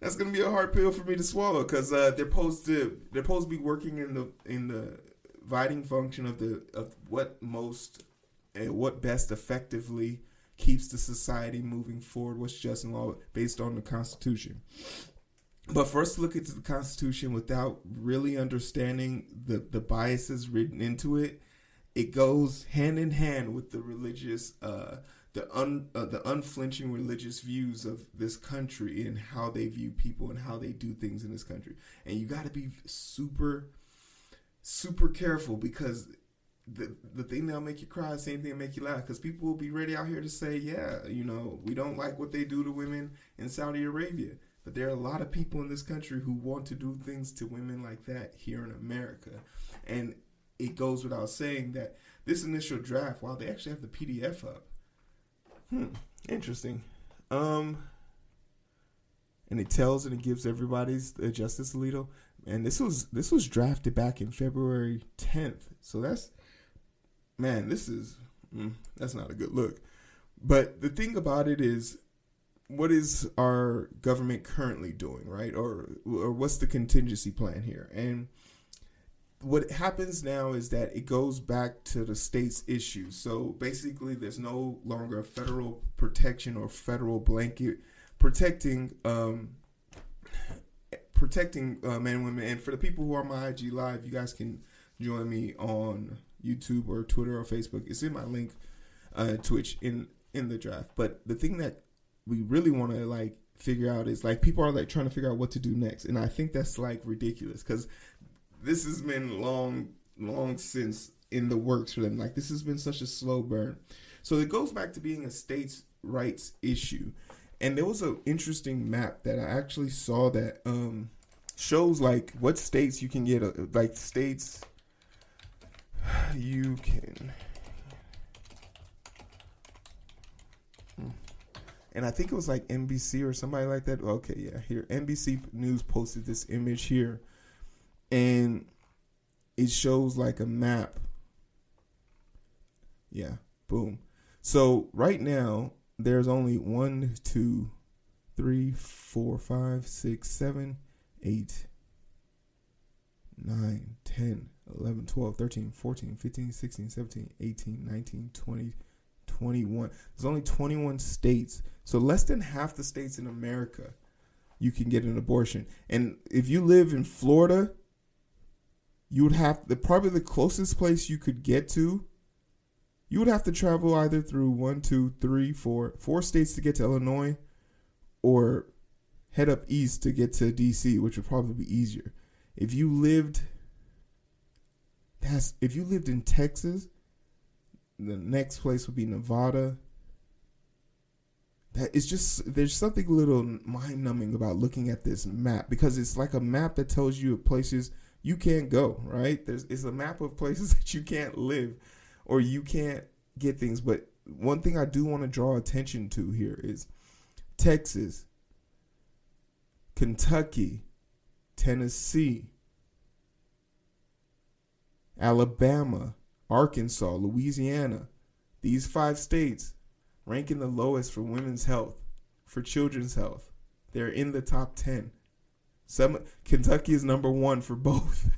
that's 0.00 0.16
gonna 0.16 0.30
be 0.30 0.40
a 0.40 0.50
hard 0.50 0.72
pill 0.72 0.92
for 0.92 1.04
me 1.04 1.16
to 1.16 1.22
swallow 1.22 1.62
because 1.62 1.92
uh, 1.92 2.10
they're 2.16 2.28
supposed 2.28 2.66
to 2.66 3.00
they're 3.12 3.22
supposed 3.22 3.48
to 3.48 3.56
be 3.56 3.62
working 3.62 3.98
in 3.98 4.14
the 4.14 4.28
in 4.44 4.68
the 4.68 4.98
viting 5.44 5.82
function 5.82 6.26
of 6.26 6.38
the 6.38 6.62
of 6.74 6.94
what 7.08 7.40
most 7.42 8.04
and 8.54 8.70
what 8.70 9.02
best 9.02 9.30
effectively 9.30 10.20
keeps 10.56 10.88
the 10.88 10.98
society 10.98 11.60
moving 11.60 12.00
forward, 12.00 12.38
what's 12.38 12.58
just 12.58 12.84
and 12.84 12.94
law 12.94 13.14
based 13.32 13.60
on 13.60 13.74
the 13.74 13.82
Constitution. 13.82 14.62
But 15.68 15.88
first 15.88 16.18
look 16.18 16.36
at 16.36 16.46
the 16.46 16.60
Constitution 16.60 17.32
without 17.32 17.80
really 17.84 18.36
understanding 18.38 19.26
the, 19.46 19.58
the 19.58 19.80
biases 19.80 20.48
written 20.48 20.80
into 20.80 21.16
it, 21.16 21.40
it 21.94 22.12
goes 22.12 22.64
hand 22.64 22.98
in 22.98 23.10
hand 23.10 23.54
with 23.54 23.72
the 23.72 23.80
religious, 23.80 24.52
uh, 24.62 24.98
the 25.32 25.52
un, 25.56 25.88
uh, 25.94 26.04
the 26.04 26.26
unflinching 26.28 26.92
religious 26.92 27.40
views 27.40 27.84
of 27.84 28.04
this 28.14 28.36
country 28.36 29.06
and 29.06 29.18
how 29.18 29.50
they 29.50 29.66
view 29.66 29.90
people 29.90 30.30
and 30.30 30.38
how 30.38 30.56
they 30.56 30.72
do 30.72 30.94
things 30.94 31.24
in 31.24 31.32
this 31.32 31.42
country. 31.42 31.74
And 32.04 32.16
you 32.16 32.26
got 32.26 32.44
to 32.44 32.50
be 32.50 32.68
super, 32.84 33.70
super 34.62 35.08
careful 35.08 35.56
because 35.56 36.06
the 36.66 36.96
the 37.14 37.22
thing 37.22 37.46
that'll 37.46 37.62
make 37.62 37.80
you 37.80 37.86
cry, 37.86 38.12
the 38.12 38.18
same 38.18 38.42
thing 38.42 38.50
that'll 38.50 38.58
make 38.58 38.76
you 38.76 38.84
laugh. 38.84 39.02
Because 39.02 39.18
people 39.18 39.48
will 39.48 39.56
be 39.56 39.70
ready 39.70 39.96
out 39.96 40.08
here 40.08 40.20
to 40.20 40.28
say, 40.28 40.56
yeah, 40.56 41.06
you 41.06 41.24
know, 41.24 41.60
we 41.64 41.74
don't 41.74 41.96
like 41.96 42.18
what 42.18 42.32
they 42.32 42.44
do 42.44 42.64
to 42.64 42.70
women 42.70 43.12
in 43.38 43.48
Saudi 43.48 43.84
Arabia. 43.84 44.32
But 44.66 44.74
there 44.74 44.88
are 44.88 44.90
a 44.90 44.96
lot 44.96 45.20
of 45.22 45.30
people 45.30 45.60
in 45.60 45.68
this 45.68 45.82
country 45.82 46.20
who 46.20 46.32
want 46.32 46.66
to 46.66 46.74
do 46.74 46.98
things 47.04 47.30
to 47.34 47.46
women 47.46 47.84
like 47.84 48.04
that 48.06 48.34
here 48.36 48.64
in 48.64 48.72
America. 48.72 49.30
And 49.86 50.16
it 50.58 50.74
goes 50.74 51.04
without 51.04 51.30
saying 51.30 51.70
that 51.72 51.94
this 52.24 52.42
initial 52.42 52.78
draft, 52.78 53.22
while 53.22 53.36
they 53.36 53.46
actually 53.48 53.70
have 53.70 53.80
the 53.80 53.86
PDF 53.86 54.44
up, 54.44 54.64
hmm, 55.70 55.86
interesting. 56.28 56.82
Um, 57.30 57.78
and 59.48 59.60
it 59.60 59.70
tells 59.70 60.04
and 60.04 60.12
it 60.12 60.22
gives 60.22 60.44
everybody's 60.44 61.12
the 61.12 61.30
Justice 61.30 61.72
Alito. 61.72 62.08
And 62.44 62.66
this 62.66 62.80
was 62.80 63.06
this 63.06 63.30
was 63.30 63.46
drafted 63.46 63.94
back 63.94 64.20
in 64.20 64.32
February 64.32 65.04
10th, 65.16 65.68
so 65.80 66.00
that's 66.00 66.32
man, 67.38 67.68
this 67.68 67.88
is 67.88 68.16
mm, 68.52 68.72
that's 68.96 69.14
not 69.14 69.30
a 69.30 69.34
good 69.34 69.52
look. 69.52 69.80
But 70.42 70.80
the 70.80 70.88
thing 70.88 71.16
about 71.16 71.46
it 71.46 71.60
is, 71.60 71.98
what 72.68 72.90
is 72.90 73.30
our 73.38 73.88
government 74.02 74.44
currently 74.44 74.92
doing, 74.92 75.28
right? 75.28 75.54
Or 75.54 75.90
or 76.04 76.32
what's 76.32 76.56
the 76.56 76.66
contingency 76.66 77.30
plan 77.30 77.62
here? 77.62 77.90
And 77.94 78.28
what 79.40 79.70
happens 79.70 80.24
now 80.24 80.52
is 80.52 80.70
that 80.70 80.96
it 80.96 81.06
goes 81.06 81.40
back 81.40 81.84
to 81.84 82.04
the 82.04 82.16
state's 82.16 82.64
issue. 82.66 83.10
So 83.10 83.54
basically, 83.58 84.14
there's 84.14 84.38
no 84.38 84.78
longer 84.84 85.22
federal 85.22 85.82
protection 85.96 86.56
or 86.56 86.68
federal 86.68 87.20
blanket 87.20 87.78
protecting 88.18 88.94
um, 89.04 89.50
protecting 91.14 91.78
uh, 91.84 92.00
men 92.00 92.16
and 92.16 92.24
women. 92.24 92.44
And 92.44 92.60
for 92.60 92.72
the 92.72 92.76
people 92.76 93.04
who 93.04 93.14
are 93.14 93.24
my 93.24 93.48
IG 93.48 93.72
live, 93.72 94.04
you 94.04 94.10
guys 94.10 94.32
can 94.32 94.62
join 95.00 95.28
me 95.28 95.54
on 95.58 96.18
YouTube 96.44 96.88
or 96.88 97.04
Twitter 97.04 97.38
or 97.38 97.44
Facebook. 97.44 97.86
It's 97.86 98.02
in 98.02 98.12
my 98.12 98.24
link, 98.24 98.52
uh, 99.14 99.36
Twitch 99.36 99.78
in 99.80 100.08
in 100.34 100.48
the 100.48 100.58
draft. 100.58 100.90
But 100.96 101.20
the 101.26 101.34
thing 101.34 101.58
that 101.58 101.82
we 102.26 102.42
really 102.42 102.70
want 102.70 102.92
to 102.92 103.06
like 103.06 103.36
figure 103.56 103.92
out 103.92 104.08
is 104.08 104.24
like 104.24 104.42
people 104.42 104.64
are 104.64 104.72
like 104.72 104.88
trying 104.88 105.08
to 105.08 105.14
figure 105.14 105.30
out 105.30 105.38
what 105.38 105.50
to 105.52 105.58
do 105.58 105.74
next, 105.74 106.04
and 106.04 106.18
I 106.18 106.26
think 106.26 106.52
that's 106.52 106.78
like 106.78 107.00
ridiculous 107.04 107.62
because 107.62 107.88
this 108.62 108.84
has 108.84 109.02
been 109.02 109.40
long, 109.40 109.90
long 110.18 110.58
since 110.58 111.12
in 111.30 111.48
the 111.48 111.56
works 111.56 111.92
for 111.92 112.00
them. 112.00 112.18
Like 112.18 112.34
this 112.34 112.48
has 112.50 112.62
been 112.62 112.78
such 112.78 113.00
a 113.00 113.06
slow 113.06 113.42
burn. 113.42 113.78
So 114.22 114.36
it 114.36 114.48
goes 114.48 114.72
back 114.72 114.92
to 114.94 115.00
being 115.00 115.24
a 115.24 115.30
states' 115.30 115.84
rights 116.02 116.52
issue. 116.62 117.12
And 117.60 117.76
there 117.76 117.84
was 117.84 118.02
an 118.02 118.18
interesting 118.26 118.90
map 118.90 119.22
that 119.22 119.38
I 119.38 119.44
actually 119.44 119.88
saw 119.88 120.30
that 120.30 120.60
um, 120.66 121.10
shows 121.56 122.00
like 122.00 122.32
what 122.38 122.58
states 122.58 123.00
you 123.00 123.08
can 123.08 123.24
get, 123.24 123.42
uh, 123.42 123.52
like 123.72 123.96
states 123.96 124.60
you 126.36 126.76
can. 126.76 127.32
And 131.96 132.04
I 132.04 132.10
think 132.10 132.30
it 132.30 132.34
was 132.34 132.46
like 132.46 132.68
NBC 132.68 133.24
or 133.26 133.32
somebody 133.32 133.64
like 133.64 133.86
that. 133.86 134.02
Okay, 134.02 134.50
yeah, 134.52 134.60
here 134.68 134.86
NBC 134.90 135.40
News 135.54 135.82
posted 135.82 136.26
this 136.26 136.44
image 136.50 136.84
here, 136.84 137.22
and 138.12 138.66
it 139.56 139.70
shows 139.70 140.14
like 140.14 140.38
a 140.38 140.44
map. 140.44 141.00
Yeah, 143.10 143.36
boom. 143.66 144.00
So 144.42 144.90
right 144.92 145.18
now 145.18 145.72
there's 145.98 146.28
only 146.28 146.58
one, 146.58 147.14
two, 147.24 147.70
three, 148.36 148.72
four, 148.72 149.38
five, 149.38 149.86
six, 149.86 150.30
seven, 150.30 150.76
eight, 151.22 151.66
nine, 153.42 153.96
ten, 154.04 154.50
11, 154.78 155.06
12, 155.06 155.36
13, 155.36 155.70
14, 155.70 156.16
15, 156.16 156.52
16, 156.52 156.88
17, 156.90 157.30
18, 157.40 157.86
19, 157.90 158.30
20, 158.34 158.74
21. 159.38 159.90
There's 160.16 160.24
only 160.24 160.42
21 160.42 160.98
states. 160.98 161.62
So 161.84 161.98
less 161.98 162.24
than 162.24 162.40
half 162.40 162.74
the 162.74 162.84
states 162.84 163.18
in 163.18 163.26
America 163.26 163.92
you 164.58 164.72
can 164.72 164.88
get 164.88 165.04
an 165.04 165.18
abortion. 165.18 165.66
And 165.88 166.16
if 166.30 166.48
you 166.48 166.64
live 166.64 166.92
in 166.92 167.04
Florida, 167.04 167.72
you 169.10 169.22
would 169.24 169.32
have 169.32 169.66
the 169.66 169.76
probably 169.76 170.10
the 170.10 170.20
closest 170.20 170.78
place 170.78 171.10
you 171.10 171.18
could 171.18 171.42
get 171.42 171.68
to. 171.70 172.04
You 173.08 173.18
would 173.18 173.28
have 173.28 173.44
to 173.44 173.52
travel 173.52 173.94
either 173.94 174.22
through 174.22 174.50
one, 174.50 174.80
two, 174.80 175.14
three, 175.20 175.52
four, 175.52 175.94
four 175.98 176.22
states 176.22 176.54
to 176.54 176.60
get 176.60 176.76
to 176.76 176.84
Illinois, 176.84 177.36
or 178.22 178.66
head 179.32 179.48
up 179.48 179.62
east 179.68 180.02
to 180.02 180.12
get 180.12 180.32
to 180.34 180.50
DC, 180.50 180.98
which 181.00 181.16
would 181.16 181.28
probably 181.28 181.64
be 181.64 181.74
easier. 181.74 182.12
If 182.56 182.72
you 182.72 182.90
lived 182.90 183.42
that's 185.20 185.54
if 185.60 185.74
you 185.74 185.84
lived 185.84 186.08
in 186.08 186.22
Texas, 186.22 186.88
the 187.98 188.16
next 188.16 188.58
place 188.58 188.86
would 188.86 188.96
be 188.96 189.06
Nevada. 189.06 189.76
That 191.72 191.94
it's 191.94 192.06
just 192.06 192.54
there's 192.54 192.74
something 192.74 193.06
a 193.06 193.10
little 193.10 193.42
mind 193.64 194.02
numbing 194.02 194.34
about 194.34 194.56
looking 194.56 194.88
at 194.88 195.04
this 195.04 195.26
map 195.26 195.68
because 195.68 195.98
it's 195.98 196.16
like 196.16 196.34
a 196.34 196.40
map 196.40 196.76
that 196.76 196.88
tells 196.88 197.18
you 197.18 197.36
places 197.36 197.90
you 198.22 198.36
can't 198.36 198.68
go, 198.68 199.00
right? 199.04 199.44
There's 199.44 199.64
it's 199.64 199.84
a 199.84 199.92
map 199.92 200.20
of 200.20 200.36
places 200.36 200.74
that 200.74 200.94
you 200.94 201.02
can't 201.02 201.36
live 201.38 201.74
or 202.24 202.40
you 202.40 202.62
can't 202.62 203.04
get 203.38 203.58
things. 203.58 203.80
But 203.80 204.08
one 204.24 204.60
thing 204.60 204.76
I 204.76 204.84
do 204.84 205.04
want 205.04 205.22
to 205.22 205.28
draw 205.28 205.56
attention 205.56 206.08
to 206.10 206.32
here 206.32 206.58
is 206.62 206.88
Texas, 207.56 208.26
Kentucky, 209.94 210.82
Tennessee, 211.56 212.46
Alabama, 215.18 216.14
Arkansas, 216.48 217.14
Louisiana, 217.14 218.08
these 218.62 218.86
five 218.86 219.18
states 219.18 219.74
ranking 220.24 220.58
the 220.58 220.66
lowest 220.66 221.12
for 221.12 221.22
women's 221.22 221.64
health, 221.64 221.94
for 222.44 222.62
children's 222.62 223.14
health. 223.14 223.50
They're 223.92 224.08
in 224.08 224.32
the 224.32 224.42
top 224.42 224.76
10. 224.76 225.12
Some 225.86 226.18
Kentucky 226.44 226.92
is 226.92 227.04
number 227.04 227.30
1 227.30 227.62
for 227.62 227.76
both. 227.76 228.30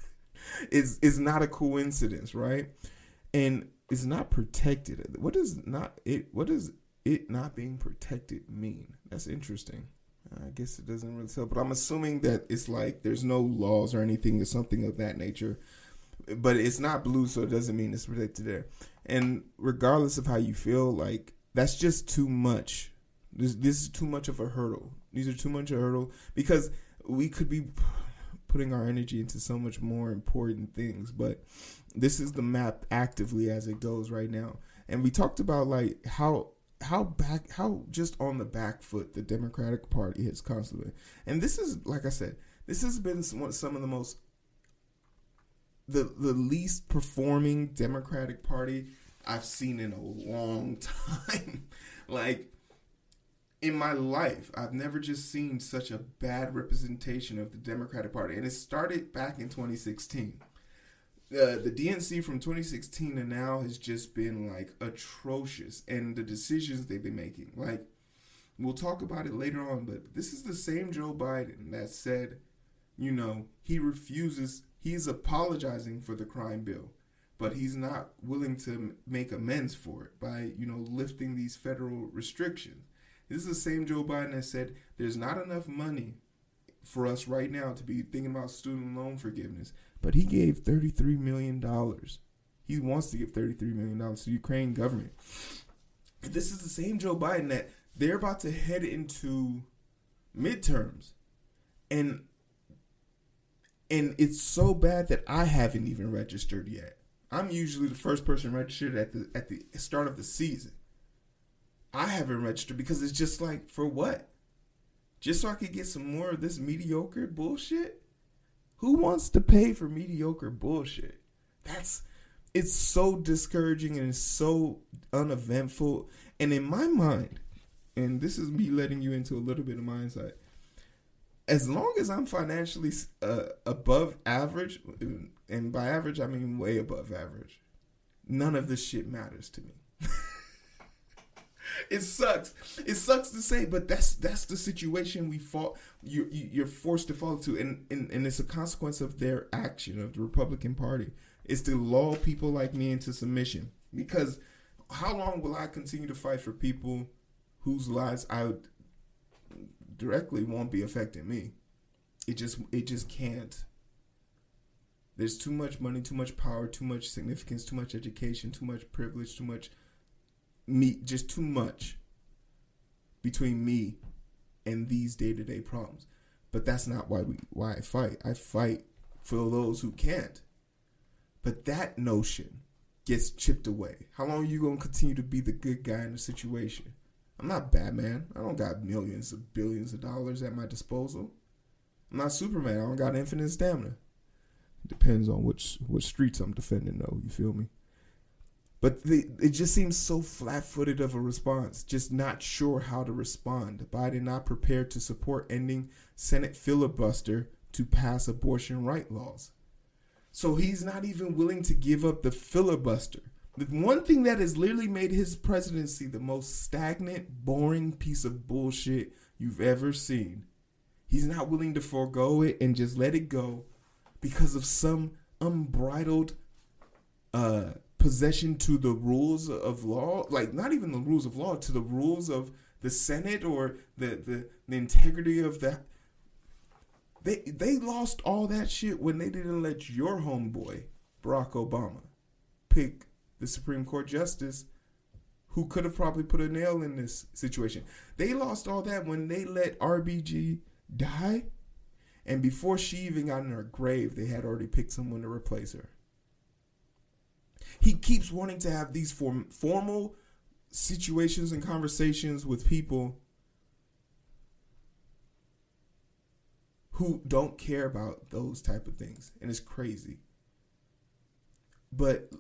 is 0.70 0.98
is 1.00 1.18
not 1.18 1.42
a 1.42 1.48
coincidence, 1.48 2.34
right? 2.34 2.70
And 3.34 3.68
it's 3.90 4.04
not 4.04 4.30
protected. 4.30 5.16
What 5.18 5.34
does 5.34 5.66
not 5.66 5.98
it 6.04 6.26
what 6.32 6.46
does 6.46 6.72
it 7.04 7.30
not 7.30 7.56
being 7.56 7.78
protected 7.78 8.48
mean? 8.48 8.94
That's 9.10 9.26
interesting. 9.26 9.88
I 10.36 10.50
guess 10.50 10.78
it 10.78 10.86
doesn't 10.86 11.16
really 11.16 11.28
tell, 11.28 11.46
but 11.46 11.58
I'm 11.58 11.72
assuming 11.72 12.20
that 12.20 12.44
it's 12.50 12.68
like 12.68 13.02
there's 13.02 13.24
no 13.24 13.40
laws 13.40 13.94
or 13.94 14.02
anything 14.02 14.40
or 14.40 14.44
something 14.44 14.84
of 14.84 14.98
that 14.98 15.16
nature 15.16 15.58
but 16.37 16.56
it's 16.56 16.78
not 16.78 17.04
blue, 17.04 17.26
so 17.26 17.42
it 17.42 17.50
doesn't 17.50 17.76
mean 17.76 17.92
it's 17.92 18.06
protected 18.06 18.44
there. 18.44 18.66
And 19.06 19.44
regardless 19.56 20.18
of 20.18 20.26
how 20.26 20.37
you 20.37 20.54
feel, 20.54 20.92
like 20.92 21.32
that's 21.54 21.76
just 21.76 22.08
too 22.08 22.28
much. 22.28 22.92
This 23.32 23.54
this 23.54 23.82
is 23.82 23.88
too 23.88 24.06
much 24.06 24.28
of 24.28 24.40
a 24.40 24.47
hurdle. 24.47 24.92
These 25.12 25.28
are 25.28 25.32
too 25.37 25.49
much 25.49 25.70
of 25.70 25.78
a 25.78 25.80
hurdle 25.80 26.12
because 26.35 26.70
we 27.06 27.28
could 27.28 27.49
be 27.49 27.66
putting 28.49 28.73
our 28.73 28.87
energy 28.87 29.20
into 29.20 29.38
so 29.38 29.58
much 29.58 29.80
more 29.80 30.11
important 30.11 30.75
things. 30.75 31.12
But 31.12 31.44
this 31.94 32.20
is 32.20 32.32
the 32.32 32.42
map 32.42 32.85
actively 32.90 33.50
as 33.50 33.66
it 33.66 33.80
goes 33.80 34.11
right 34.11 34.30
now. 34.30 34.58
And 34.88 35.02
we 35.02 35.11
talked 35.11 35.40
about 35.40 35.66
like 35.66 36.04
how 36.06 36.52
how 36.80 37.04
back 37.04 37.50
how 37.50 37.82
just 37.90 38.16
on 38.20 38.38
the 38.38 38.44
back 38.44 38.82
foot 38.82 39.14
the 39.14 39.23
Democratic 39.23 39.90
Party 39.90 40.25
has 40.25 40.40
constantly. 40.40 40.92
And 41.26 41.42
this 41.42 41.58
is 41.58 41.78
like 41.85 42.06
I 42.06 42.11
said, 42.11 42.37
this 42.66 42.82
has 42.82 42.99
been 42.99 43.23
some, 43.23 43.50
some 43.52 43.75
of 43.75 43.82
the 43.82 43.88
most 43.88 44.18
the 45.88 46.04
the 46.04 46.35
least 46.35 46.88
performing 46.88 47.68
Democratic 47.68 48.42
Party 48.42 48.88
I've 49.26 49.45
seen 49.45 49.80
in 49.80 49.92
a 49.92 50.00
long 50.00 50.76
time. 51.28 51.68
like 52.09 52.52
in 53.61 53.75
my 53.75 53.92
life, 53.92 54.50
I've 54.54 54.73
never 54.73 55.00
just 55.00 55.33
seen 55.33 55.59
such 55.59 55.90
a 55.90 55.99
bad 55.99 56.54
representation 56.54 57.38
of 57.38 57.50
the 57.50 57.57
Democratic 57.57 58.12
Party, 58.12 58.37
and 58.37 58.47
it 58.47 58.52
started 58.52 59.12
back 59.12 59.39
in 59.39 59.49
2016. 59.49 60.41
Uh, 61.30 61.58
the 61.58 61.75
DNC 61.76 62.25
from 62.25 62.39
2016 62.39 63.17
to 63.17 63.25
now 63.25 63.60
has 63.60 63.76
just 63.76 64.15
been 64.15 64.49
like 64.50 64.71
atrocious, 64.80 65.82
and 65.89 66.17
the 66.17 66.23
decisions 66.23 66.86
they've 66.86 67.02
been 67.02 67.17
making. 67.17 67.52
Like, 67.56 67.82
we'll 68.58 68.75
talk 68.75 69.02
about 69.02 69.26
it 69.26 69.34
later 69.34 69.69
on, 69.69 69.84
but 69.84 70.15
this 70.15 70.32
is 70.32 70.45
the 70.45 70.54
same 70.54 70.93
Joe 70.93 71.12
Biden 71.12 71.73
that 71.73 71.91
said, 71.91 72.39
you 72.97 73.10
know, 73.10 73.47
he 73.62 73.78
refuses 73.78 74.62
he's 74.88 75.06
apologizing 75.06 76.00
for 76.00 76.14
the 76.14 76.24
crime 76.24 76.62
bill, 76.62 76.92
but 77.38 77.54
he's 77.54 77.76
not 77.76 78.10
willing 78.22 78.56
to 78.56 78.94
make 79.06 79.32
amends 79.32 79.74
for 79.74 80.04
it 80.04 80.20
by, 80.20 80.52
you 80.58 80.66
know, 80.66 80.84
lifting 80.90 81.36
these 81.36 81.56
federal 81.56 82.08
restrictions. 82.12 82.86
This 83.28 83.42
is 83.42 83.48
the 83.48 83.54
same 83.54 83.86
Joe 83.86 84.04
Biden 84.04 84.32
that 84.32 84.44
said 84.44 84.74
there's 84.96 85.16
not 85.16 85.42
enough 85.42 85.68
money 85.68 86.14
for 86.82 87.06
us 87.06 87.28
right 87.28 87.50
now 87.50 87.74
to 87.74 87.82
be 87.82 88.02
thinking 88.02 88.30
about 88.30 88.50
student 88.50 88.96
loan 88.96 89.18
forgiveness, 89.18 89.72
but 90.00 90.14
he 90.14 90.24
gave 90.24 90.60
$33 90.60 91.18
million. 91.18 91.62
He 92.66 92.80
wants 92.80 93.10
to 93.10 93.18
give 93.18 93.32
$33 93.32 93.60
million 93.74 94.16
to 94.16 94.24
the 94.24 94.30
Ukraine 94.30 94.72
government. 94.72 95.12
This 96.22 96.50
is 96.50 96.62
the 96.62 96.68
same 96.68 96.98
Joe 96.98 97.16
Biden 97.16 97.50
that 97.50 97.68
they're 97.94 98.16
about 98.16 98.40
to 98.40 98.50
head 98.50 98.84
into 98.84 99.62
midterms. 100.36 101.12
And 101.90 102.24
and 103.90 104.14
it's 104.18 104.40
so 104.40 104.74
bad 104.74 105.08
that 105.08 105.24
I 105.26 105.44
haven't 105.44 105.86
even 105.86 106.12
registered 106.12 106.68
yet. 106.68 106.98
I'm 107.30 107.50
usually 107.50 107.88
the 107.88 107.94
first 107.94 108.24
person 108.24 108.52
registered 108.52 108.96
at 108.96 109.12
the 109.12 109.28
at 109.34 109.48
the 109.48 109.62
start 109.76 110.06
of 110.06 110.16
the 110.16 110.24
season. 110.24 110.72
I 111.92 112.06
haven't 112.06 112.42
registered 112.42 112.76
because 112.76 113.02
it's 113.02 113.12
just 113.12 113.40
like 113.40 113.70
for 113.70 113.86
what? 113.86 114.28
Just 115.20 115.40
so 115.40 115.48
I 115.48 115.54
could 115.54 115.72
get 115.72 115.86
some 115.86 116.16
more 116.16 116.30
of 116.30 116.40
this 116.40 116.58
mediocre 116.58 117.26
bullshit? 117.26 118.02
Who 118.76 118.94
wants 118.94 119.28
to 119.30 119.40
pay 119.40 119.72
for 119.72 119.88
mediocre 119.88 120.50
bullshit? 120.50 121.20
That's 121.64 122.02
it's 122.54 122.74
so 122.74 123.16
discouraging 123.16 123.98
and 123.98 124.10
it's 124.10 124.18
so 124.18 124.80
uneventful. 125.12 126.08
And 126.40 126.52
in 126.52 126.64
my 126.64 126.86
mind, 126.86 127.40
and 127.96 128.20
this 128.20 128.38
is 128.38 128.50
me 128.50 128.70
letting 128.70 129.02
you 129.02 129.12
into 129.12 129.34
a 129.34 129.38
little 129.38 129.64
bit 129.64 129.76
of 129.76 129.84
my 129.84 130.02
insight 130.02 130.34
as 131.49 131.69
long 131.69 131.95
as 131.99 132.11
I'm 132.11 132.26
financially 132.26 132.93
uh, 133.23 133.45
above 133.67 134.15
average, 134.26 134.80
and 135.49 135.73
by 135.73 135.89
average 135.89 136.21
I 136.21 136.26
mean 136.26 136.58
way 136.58 136.78
above 136.78 137.13
average, 137.13 137.61
none 138.28 138.54
of 138.54 138.69
this 138.69 138.87
shit 138.87 139.11
matters 139.11 139.49
to 139.50 139.63
me. 139.63 139.75
it 141.91 142.02
sucks. 142.02 142.54
It 142.87 142.97
sucks 142.97 143.30
to 143.30 143.43
say, 143.43 143.65
but 143.65 143.89
that's 143.89 144.15
that's 144.15 144.45
the 144.45 144.56
situation 144.56 145.28
we 145.28 145.39
fall. 145.39 145.76
You, 146.02 146.28
you 146.30 146.65
are 146.65 146.67
forced 146.67 147.08
to 147.08 147.15
fall 147.15 147.32
into, 147.32 147.58
and, 147.58 147.87
and 147.91 148.11
and 148.11 148.26
it's 148.26 148.39
a 148.39 148.45
consequence 148.45 149.00
of 149.00 149.19
their 149.19 149.47
action 149.52 150.00
of 150.00 150.13
the 150.13 150.21
Republican 150.21 150.75
Party. 150.75 151.13
It's 151.45 151.63
to 151.63 151.82
lull 151.82 152.17
people 152.17 152.50
like 152.50 152.75
me 152.75 152.93
into 152.93 153.13
submission. 153.13 153.73
Because 153.95 154.39
how 154.91 155.17
long 155.17 155.41
will 155.41 155.56
I 155.56 155.67
continue 155.67 156.06
to 156.06 156.15
fight 156.15 156.43
for 156.43 156.52
people 156.52 157.08
whose 157.61 157.89
lives 157.89 158.26
I 158.28 158.52
directly 159.99 160.45
won't 160.45 160.73
be 160.73 160.82
affecting 160.82 161.28
me. 161.28 161.52
It 162.26 162.34
just 162.34 162.58
it 162.73 162.87
just 162.87 163.08
can't. 163.08 163.65
There's 165.17 165.37
too 165.37 165.50
much 165.50 165.80
money, 165.80 166.00
too 166.00 166.15
much 166.15 166.37
power, 166.37 166.69
too 166.69 166.84
much 166.84 167.08
significance, 167.08 167.65
too 167.65 167.75
much 167.75 167.95
education, 167.95 168.52
too 168.52 168.65
much 168.65 168.91
privilege, 168.93 169.37
too 169.37 169.45
much 169.45 169.71
me 170.67 170.99
just 171.02 171.28
too 171.28 171.43
much 171.43 171.99
between 173.23 173.65
me 173.65 173.97
and 174.65 174.89
these 174.89 175.17
day-to-day 175.17 175.61
problems. 175.61 176.06
But 176.50 176.65
that's 176.65 176.87
not 176.87 177.11
why 177.11 177.23
we 177.23 177.39
why 177.50 177.73
I 177.75 177.80
fight. 177.80 178.19
I 178.25 178.34
fight 178.34 178.84
for 179.23 179.37
those 179.37 179.80
who 179.80 179.93
can't. 179.93 180.41
But 181.43 181.65
that 181.65 181.99
notion 181.99 182.61
gets 183.04 183.30
chipped 183.30 183.67
away. 183.67 184.06
How 184.13 184.26
long 184.26 184.43
are 184.43 184.47
you 184.47 184.61
going 184.61 184.76
to 184.76 184.82
continue 184.82 185.15
to 185.15 185.23
be 185.23 185.41
the 185.41 185.52
good 185.52 185.82
guy 185.82 186.04
in 186.04 186.13
the 186.13 186.19
situation? 186.19 186.93
I'm 187.40 187.48
not 187.48 187.70
Batman. 187.70 188.26
I 188.34 188.40
don't 188.40 188.58
got 188.58 188.84
millions 188.84 189.32
of 189.32 189.54
billions 189.54 189.92
of 189.92 190.00
dollars 190.00 190.42
at 190.42 190.56
my 190.56 190.66
disposal. 190.66 191.32
I'm 192.10 192.18
not 192.18 192.32
Superman. 192.32 192.78
I 192.78 192.82
don't 192.82 192.96
got 192.96 193.16
infinite 193.16 193.50
stamina. 193.50 193.96
Depends 194.86 195.28
on 195.28 195.44
which 195.44 195.78
which 195.86 196.06
streets 196.06 196.40
I'm 196.40 196.52
defending, 196.52 196.98
though. 196.98 197.20
You 197.22 197.30
feel 197.30 197.52
me? 197.52 197.66
But 198.80 199.02
the, 199.02 199.26
it 199.40 199.50
just 199.50 199.74
seems 199.74 199.96
so 199.96 200.22
flat-footed 200.22 201.00
of 201.00 201.14
a 201.14 201.20
response. 201.20 201.82
Just 201.82 202.12
not 202.12 202.42
sure 202.42 202.78
how 202.78 203.02
to 203.02 203.12
respond. 203.12 203.86
Biden 203.90 204.22
not 204.22 204.46
prepared 204.46 204.90
to 204.92 205.00
support 205.00 205.50
ending 205.50 205.90
Senate 206.14 206.56
filibuster 206.56 207.50
to 207.72 207.84
pass 207.84 208.28
abortion 208.28 208.84
right 208.84 209.10
laws. 209.10 209.50
So 210.30 210.54
he's 210.54 210.84
not 210.84 211.04
even 211.04 211.36
willing 211.36 211.62
to 211.64 211.74
give 211.74 212.04
up 212.04 212.22
the 212.22 212.30
filibuster 212.30 213.32
the 213.58 213.66
one 213.66 214.04
thing 214.04 214.23
that 214.25 214.38
has 214.38 214.56
literally 214.56 214.88
made 214.88 215.10
his 215.10 215.36
presidency 215.36 216.06
the 216.06 216.21
most 216.21 216.62
stagnant, 216.62 217.44
boring 217.44 217.92
piece 217.92 218.25
of 218.25 218.47
bullshit 218.47 219.12
you've 219.38 219.60
ever 219.60 219.92
seen. 219.92 220.44
He's 221.06 221.26
not 221.26 221.49
willing 221.49 221.75
to 221.75 221.80
forego 221.80 222.42
it 222.42 222.58
and 222.60 222.76
just 222.76 222.97
let 222.97 223.14
it 223.14 223.28
go 223.28 223.64
because 224.21 224.54
of 224.54 224.64
some 224.64 225.12
unbridled 225.40 226.34
uh 227.32 227.71
possession 227.99 228.56
to 228.56 228.78
the 228.78 228.92
rules 228.92 229.49
of 229.50 229.84
law, 229.84 230.25
like 230.30 230.52
not 230.52 230.73
even 230.73 230.92
the 230.92 230.99
rules 230.99 231.26
of 231.26 231.36
law, 231.36 231.56
to 231.56 231.73
the 231.73 231.80
rules 231.80 232.28
of 232.28 232.52
the 232.80 232.90
Senate 232.90 233.44
or 233.44 233.76
the 233.97 234.06
the, 234.06 234.49
the 234.68 234.76
integrity 234.76 235.40
of 235.40 235.60
that. 235.60 235.82
They 237.25 237.36
they 237.47 237.78
lost 237.78 238.21
all 238.23 238.47
that 238.47 238.71
shit 238.71 239.00
when 239.00 239.18
they 239.18 239.30
didn't 239.30 239.62
let 239.62 239.90
your 239.90 240.21
homeboy 240.21 240.84
Barack 241.23 241.52
Obama 241.52 242.02
pick 242.68 243.07
the 243.40 243.46
Supreme 243.46 243.84
Court 243.84 244.06
justice 244.06 244.64
who 245.48 245.66
could 245.66 245.84
have 245.84 245.96
probably 245.96 246.22
put 246.22 246.40
a 246.40 246.48
nail 246.48 246.82
in 246.82 246.96
this 246.96 247.26
situation. 247.32 247.84
They 248.16 248.34
lost 248.34 248.68
all 248.68 248.82
that 248.82 249.06
when 249.06 249.28
they 249.28 249.44
let 249.44 249.78
RBG 249.78 250.60
die, 250.94 251.44
and 252.26 252.42
before 252.42 252.78
she 252.78 252.98
even 252.98 253.26
got 253.26 253.44
in 253.44 253.50
her 253.50 253.62
grave, 253.62 254.14
they 254.14 254.26
had 254.26 254.44
already 254.44 254.66
picked 254.66 254.92
someone 254.92 255.22
to 255.22 255.28
replace 255.28 255.72
her. 255.72 255.88
He 257.80 257.94
keeps 257.94 258.30
wanting 258.30 258.58
to 258.60 258.70
have 258.70 258.92
these 258.92 259.12
form, 259.12 259.46
formal 259.50 260.14
situations 260.70 261.52
and 261.52 261.62
conversations 261.62 262.44
with 262.44 262.68
people 262.68 263.18
who 266.92 267.22
don't 267.26 267.56
care 267.56 267.86
about 267.86 268.30
those 268.30 268.60
type 268.60 268.86
of 268.86 268.96
things, 268.96 269.32
and 269.40 269.50
it's 269.50 269.60
crazy. 269.60 270.18
But 271.92 272.30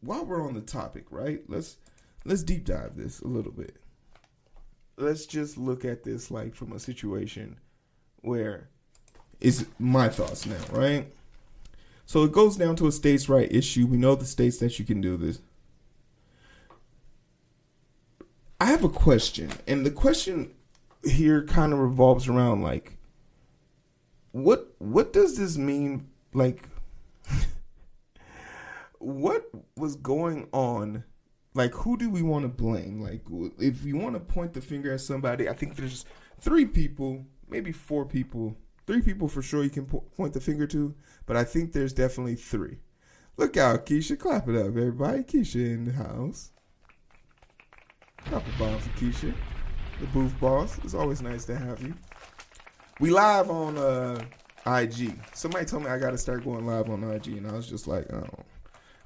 while 0.00 0.24
we're 0.24 0.46
on 0.46 0.54
the 0.54 0.60
topic, 0.60 1.06
right? 1.10 1.42
Let's 1.48 1.76
let's 2.24 2.42
deep 2.42 2.64
dive 2.64 2.96
this 2.96 3.20
a 3.20 3.28
little 3.28 3.52
bit. 3.52 3.76
Let's 4.96 5.26
just 5.26 5.58
look 5.58 5.84
at 5.84 6.04
this 6.04 6.30
like 6.30 6.54
from 6.54 6.72
a 6.72 6.78
situation 6.78 7.58
where 8.22 8.68
is 9.40 9.66
my 9.78 10.08
thoughts 10.08 10.46
now, 10.46 10.64
right? 10.72 11.12
So 12.06 12.22
it 12.24 12.32
goes 12.32 12.56
down 12.56 12.76
to 12.76 12.86
a 12.86 12.92
states' 12.92 13.28
right 13.28 13.50
issue. 13.50 13.86
We 13.86 13.96
know 13.96 14.14
the 14.14 14.24
states 14.24 14.58
that 14.58 14.78
you 14.78 14.84
can 14.84 15.00
do 15.00 15.16
this. 15.16 15.40
I 18.60 18.66
have 18.66 18.84
a 18.84 18.88
question, 18.88 19.50
and 19.66 19.84
the 19.84 19.90
question 19.90 20.52
here 21.04 21.44
kind 21.44 21.72
of 21.72 21.78
revolves 21.78 22.26
around 22.26 22.62
like 22.62 22.96
what 24.32 24.74
what 24.78 25.12
does 25.12 25.36
this 25.36 25.56
mean 25.56 26.08
like 26.34 26.68
what 28.98 29.48
was 29.76 29.96
going 29.96 30.48
on? 30.52 31.04
Like 31.54 31.72
who 31.72 31.96
do 31.96 32.10
we 32.10 32.22
want 32.22 32.44
to 32.44 32.48
blame? 32.48 33.00
Like 33.00 33.22
if 33.58 33.84
you 33.84 33.96
want 33.96 34.14
to 34.14 34.20
point 34.20 34.52
the 34.52 34.60
finger 34.60 34.92
at 34.92 35.00
somebody 35.00 35.48
i 35.48 35.52
think 35.52 35.76
there's 35.76 36.04
three 36.40 36.66
people 36.66 37.24
maybe 37.48 37.72
four 37.72 38.04
people 38.04 38.56
three 38.86 39.00
people 39.00 39.28
for 39.28 39.42
sure 39.42 39.64
you 39.64 39.70
can 39.70 39.86
po- 39.86 40.04
point 40.16 40.32
the 40.34 40.40
finger 40.40 40.66
to 40.66 40.94
but 41.24 41.36
i 41.36 41.44
think 41.44 41.72
there's 41.72 41.92
definitely 41.92 42.34
three. 42.36 42.78
Look 43.36 43.56
out 43.56 43.84
keisha 43.86 44.18
clap 44.18 44.48
it 44.48 44.56
up 44.56 44.66
everybody. 44.66 45.22
Keisha 45.22 45.56
in 45.56 45.84
the 45.84 45.92
house. 45.92 46.52
Clap 48.24 48.42
a 48.46 48.58
bomb 48.58 48.78
for 48.78 48.90
keisha. 48.98 49.34
The 50.00 50.06
booth 50.08 50.38
boss 50.40 50.78
it's 50.84 50.94
always 50.94 51.22
nice 51.22 51.44
to 51.46 51.56
have 51.56 51.82
you. 51.82 51.94
We 53.00 53.10
live 53.10 53.50
on 53.50 53.76
uh 53.78 54.24
ig 54.80 55.16
somebody 55.32 55.64
told 55.64 55.84
me 55.84 55.88
i 55.88 55.96
gotta 55.96 56.18
start 56.18 56.42
going 56.42 56.66
live 56.66 56.90
on 56.90 57.04
ig 57.12 57.28
and 57.28 57.46
i 57.46 57.52
was 57.52 57.68
just 57.68 57.86
like 57.86 58.12
oh 58.12 58.26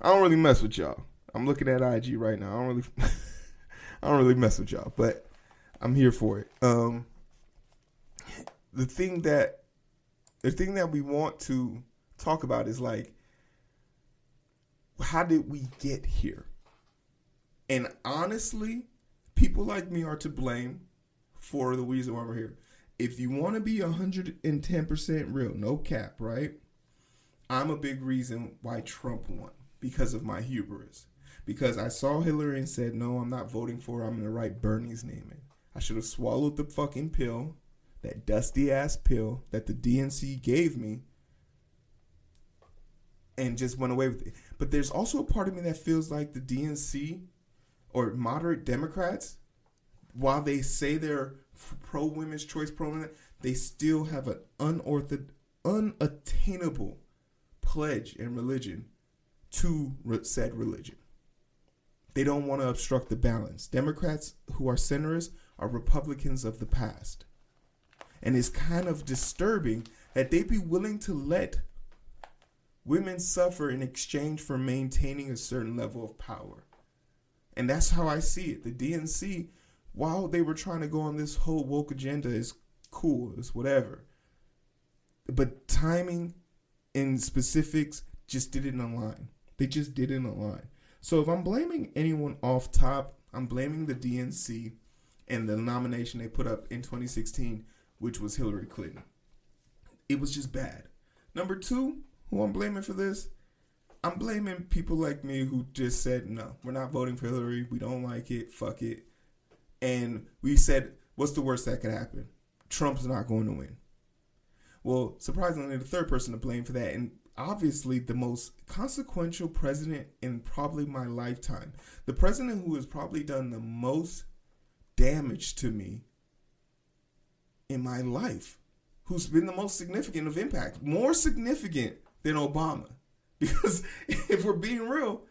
I 0.01 0.09
don't 0.09 0.23
really 0.23 0.37
mess 0.37 0.63
with 0.63 0.79
y'all. 0.79 1.03
I'm 1.35 1.47
looking 1.47 1.69
at 1.69 1.83
IG 1.83 2.19
right 2.19 2.39
now. 2.39 2.49
I 2.49 2.53
don't 2.53 2.67
really, 2.69 2.83
I 4.03 4.09
don't 4.09 4.19
really 4.19 4.35
mess 4.35 4.59
with 4.59 4.73
y'all, 4.73 4.93
but 4.97 5.27
I'm 5.81 5.95
here 5.95 6.13
for 6.13 6.39
it. 6.39 6.51
Um, 6.63 7.07
the 8.73 8.87
thing 8.87 9.23
that, 9.23 9.65
the 10.43 10.51
thing 10.51 10.75
that 10.75 10.91
we 10.91 11.03
want 11.03 11.39
to 11.41 11.83
talk 12.17 12.45
about 12.45 12.67
is 12.67 12.81
like, 12.81 13.13
how 15.01 15.23
did 15.23 15.51
we 15.51 15.69
get 15.79 16.07
here? 16.07 16.47
And 17.69 17.89
honestly, 18.05 18.87
people 19.35 19.65
like 19.65 19.91
me 19.91 20.03
are 20.03 20.17
to 20.17 20.29
blame 20.29 20.81
for 21.39 21.77
the 21.77 21.83
reason 21.83 22.15
why 22.15 22.25
we're 22.25 22.35
here. 22.35 22.59
If 22.99 23.21
you 23.21 23.31
want 23.31 23.55
to 23.55 23.61
be 23.61 23.79
110% 23.79 25.35
real, 25.35 25.55
no 25.55 25.77
cap, 25.77 26.15
right? 26.19 26.53
I'm 27.49 27.71
a 27.71 27.77
big 27.77 28.03
reason 28.03 28.57
why 28.63 28.81
Trump 28.81 29.29
won 29.29 29.51
because 29.81 30.15
of 30.15 30.23
my 30.23 30.41
hubris. 30.41 31.07
Because 31.45 31.79
I 31.79 31.89
saw 31.89 32.21
Hillary 32.21 32.59
and 32.59 32.69
said, 32.69 32.95
no, 32.95 33.19
I'm 33.19 33.31
not 33.31 33.51
voting 33.51 33.79
for 33.79 34.01
her. 34.01 34.07
I'm 34.07 34.15
going 34.15 34.25
to 34.25 34.31
write 34.31 34.63
Bernie's 34.63 35.05
name 35.05 35.29
in. 35.31 35.41
I 35.75 35.81
should 35.81 35.97
have 35.97 36.05
swallowed 36.05 36.57
the 36.57 36.65
fucking 36.65 37.11
pill, 37.11 37.57
that 38.03 38.27
dusty 38.27 38.71
ass 38.71 38.97
pill 38.97 39.45
that 39.51 39.67
the 39.67 39.73
DNC 39.73 40.43
gave 40.43 40.77
me, 40.77 41.01
and 43.39 43.57
just 43.57 43.79
went 43.79 43.93
away 43.93 44.09
with 44.09 44.27
it. 44.27 44.35
But 44.59 44.71
there's 44.71 44.91
also 44.91 45.21
a 45.21 45.25
part 45.25 45.49
of 45.49 45.55
me 45.55 45.63
that 45.63 45.79
feels 45.79 46.11
like 46.11 46.33
the 46.33 46.41
DNC 46.41 47.23
or 47.93 48.13
moderate 48.13 48.65
Democrats, 48.65 49.39
while 50.13 50.43
they 50.43 50.61
say 50.61 50.97
they're 50.97 51.37
pro 51.83 52.05
women's 52.05 52.45
choice, 52.45 52.71
pro 52.71 52.91
women, 52.91 53.11
they 53.41 53.55
still 53.55 54.05
have 54.05 54.29
an 54.29 54.41
unorthodox, 54.59 55.33
unattainable 55.65 56.99
pledge 57.61 58.15
in 58.17 58.35
religion 58.35 58.87
to 59.53 59.97
said 60.23 60.55
religion. 60.55 60.97
They 62.15 62.25
don't 62.25 62.47
want 62.47 62.63
to 62.63 62.69
obstruct 62.69 63.09
the 63.09 63.17
balance. 63.17 63.67
Democrats 63.67 64.35
who 64.55 64.69
are 64.69 64.77
centrists 64.77 65.31
are 65.59 65.69
Republicans 65.69 66.45
of 66.45 66.59
the 66.59 66.67
past. 66.67 67.25
And 68.23 68.37
it's 68.37 68.49
kind 68.49 68.89
of 68.89 69.05
disturbing 69.05 69.87
that 70.15 70.31
they 70.31 70.43
be 70.43 70.59
willing 70.59 70.99
to 71.01 71.15
let 71.15 71.61
women 72.85 73.21
suffer 73.21 73.71
in 73.71 73.83
exchange 73.83 74.41
for 74.41 74.59
maintaining 74.59 75.31
a 75.31 75.37
certain 75.37 75.77
level 75.77 76.05
of 76.05 76.19
power. 76.19 76.65
And 77.57 77.69
that's 77.69 77.91
how 77.91 78.09
I 78.09 78.19
see 78.19 78.53
it. 78.53 78.65
The 78.65 78.73
DNC, 78.73 79.49
while 79.93 80.29
they 80.29 80.41
were 80.41 80.55
trying 80.55 80.81
to 80.81 80.89
go 80.89 81.01
on 81.01 81.17
this 81.17 81.37
whole 81.37 81.65
woke 81.65 81.91
agenda, 81.91 82.29
is 82.29 82.55
cool, 82.91 83.35
it's 83.39 83.55
whatever. 83.55 84.05
But 85.27 85.69
timing 85.69 86.35
and 86.95 87.23
specifics 87.23 88.03
just 88.27 88.51
didn't 88.51 88.81
align. 88.81 89.29
They 89.61 89.67
just 89.67 89.93
didn't 89.93 90.25
align. 90.25 90.69
So 91.03 91.21
if 91.21 91.29
I'm 91.29 91.43
blaming 91.43 91.93
anyone 91.95 92.39
off 92.43 92.73
top, 92.73 93.19
I'm 93.35 93.45
blaming 93.45 93.85
the 93.85 93.95
DNC 93.95 94.73
and 95.29 95.47
the 95.47 95.57
nomination 95.59 96.19
they 96.19 96.29
put 96.29 96.47
up 96.47 96.67
in 96.71 96.81
2016, 96.81 97.67
which 97.99 98.21
was 98.21 98.37
Hillary 98.37 98.65
Clinton. 98.65 99.03
It 100.09 100.19
was 100.19 100.35
just 100.35 100.51
bad. 100.51 100.85
Number 101.35 101.57
two, 101.57 101.99
who 102.31 102.43
I'm 102.43 102.55
blaming 102.55 102.81
for 102.81 102.95
this, 102.95 103.29
I'm 104.03 104.19
blaming 104.19 104.63
people 104.71 104.97
like 104.97 105.25
me 105.25 105.45
who 105.45 105.67
just 105.75 106.03
said, 106.03 106.31
no, 106.31 106.57
we're 106.65 106.73
not 106.73 106.91
voting 106.91 107.17
for 107.17 107.27
Hillary. 107.27 107.67
We 107.71 107.79
don't 107.79 108.03
like 108.03 108.31
it. 108.31 108.55
Fuck 108.55 108.81
it. 108.81 109.03
And 109.83 110.27
we 110.41 110.57
said, 110.57 110.93
what's 111.17 111.33
the 111.33 111.43
worst 111.43 111.67
that 111.67 111.83
could 111.83 111.93
happen? 111.93 112.29
Trump's 112.71 113.05
not 113.05 113.27
going 113.29 113.45
to 113.45 113.53
win. 113.53 113.77
Well, 114.83 115.17
surprisingly, 115.19 115.77
the 115.77 115.85
third 115.85 116.09
person 116.09 116.33
to 116.33 116.39
blame 116.39 116.65
for 116.65 116.73
that, 116.73 116.95
and 116.95 117.11
obviously 117.41 117.99
the 117.99 118.15
most 118.15 118.53
consequential 118.67 119.49
president 119.49 120.07
in 120.21 120.41
probably 120.41 120.85
my 120.85 121.07
lifetime. 121.07 121.73
The 122.07 122.13
president 122.13 122.65
who 122.65 122.75
has 122.75 122.87
probably 122.87 123.23
done 123.23 123.51
the 123.51 123.59
most 123.61 124.25
damage 124.97 125.55
to 125.57 125.71
me 125.71 126.03
in 127.69 127.83
my 127.83 128.01
life, 128.01 128.59
who's 129.05 129.27
been 129.27 129.47
the 129.47 129.53
most 129.53 129.79
significant 129.79 130.29
of 130.29 130.37
impact, 130.37 130.83
more 130.83 131.15
significant 131.15 131.97
than 132.23 132.35
Obama. 132.35 132.89
Because 133.41 133.83
if 134.07 134.45
we're 134.45 134.53
being 134.53 134.87
real, 134.87 135.23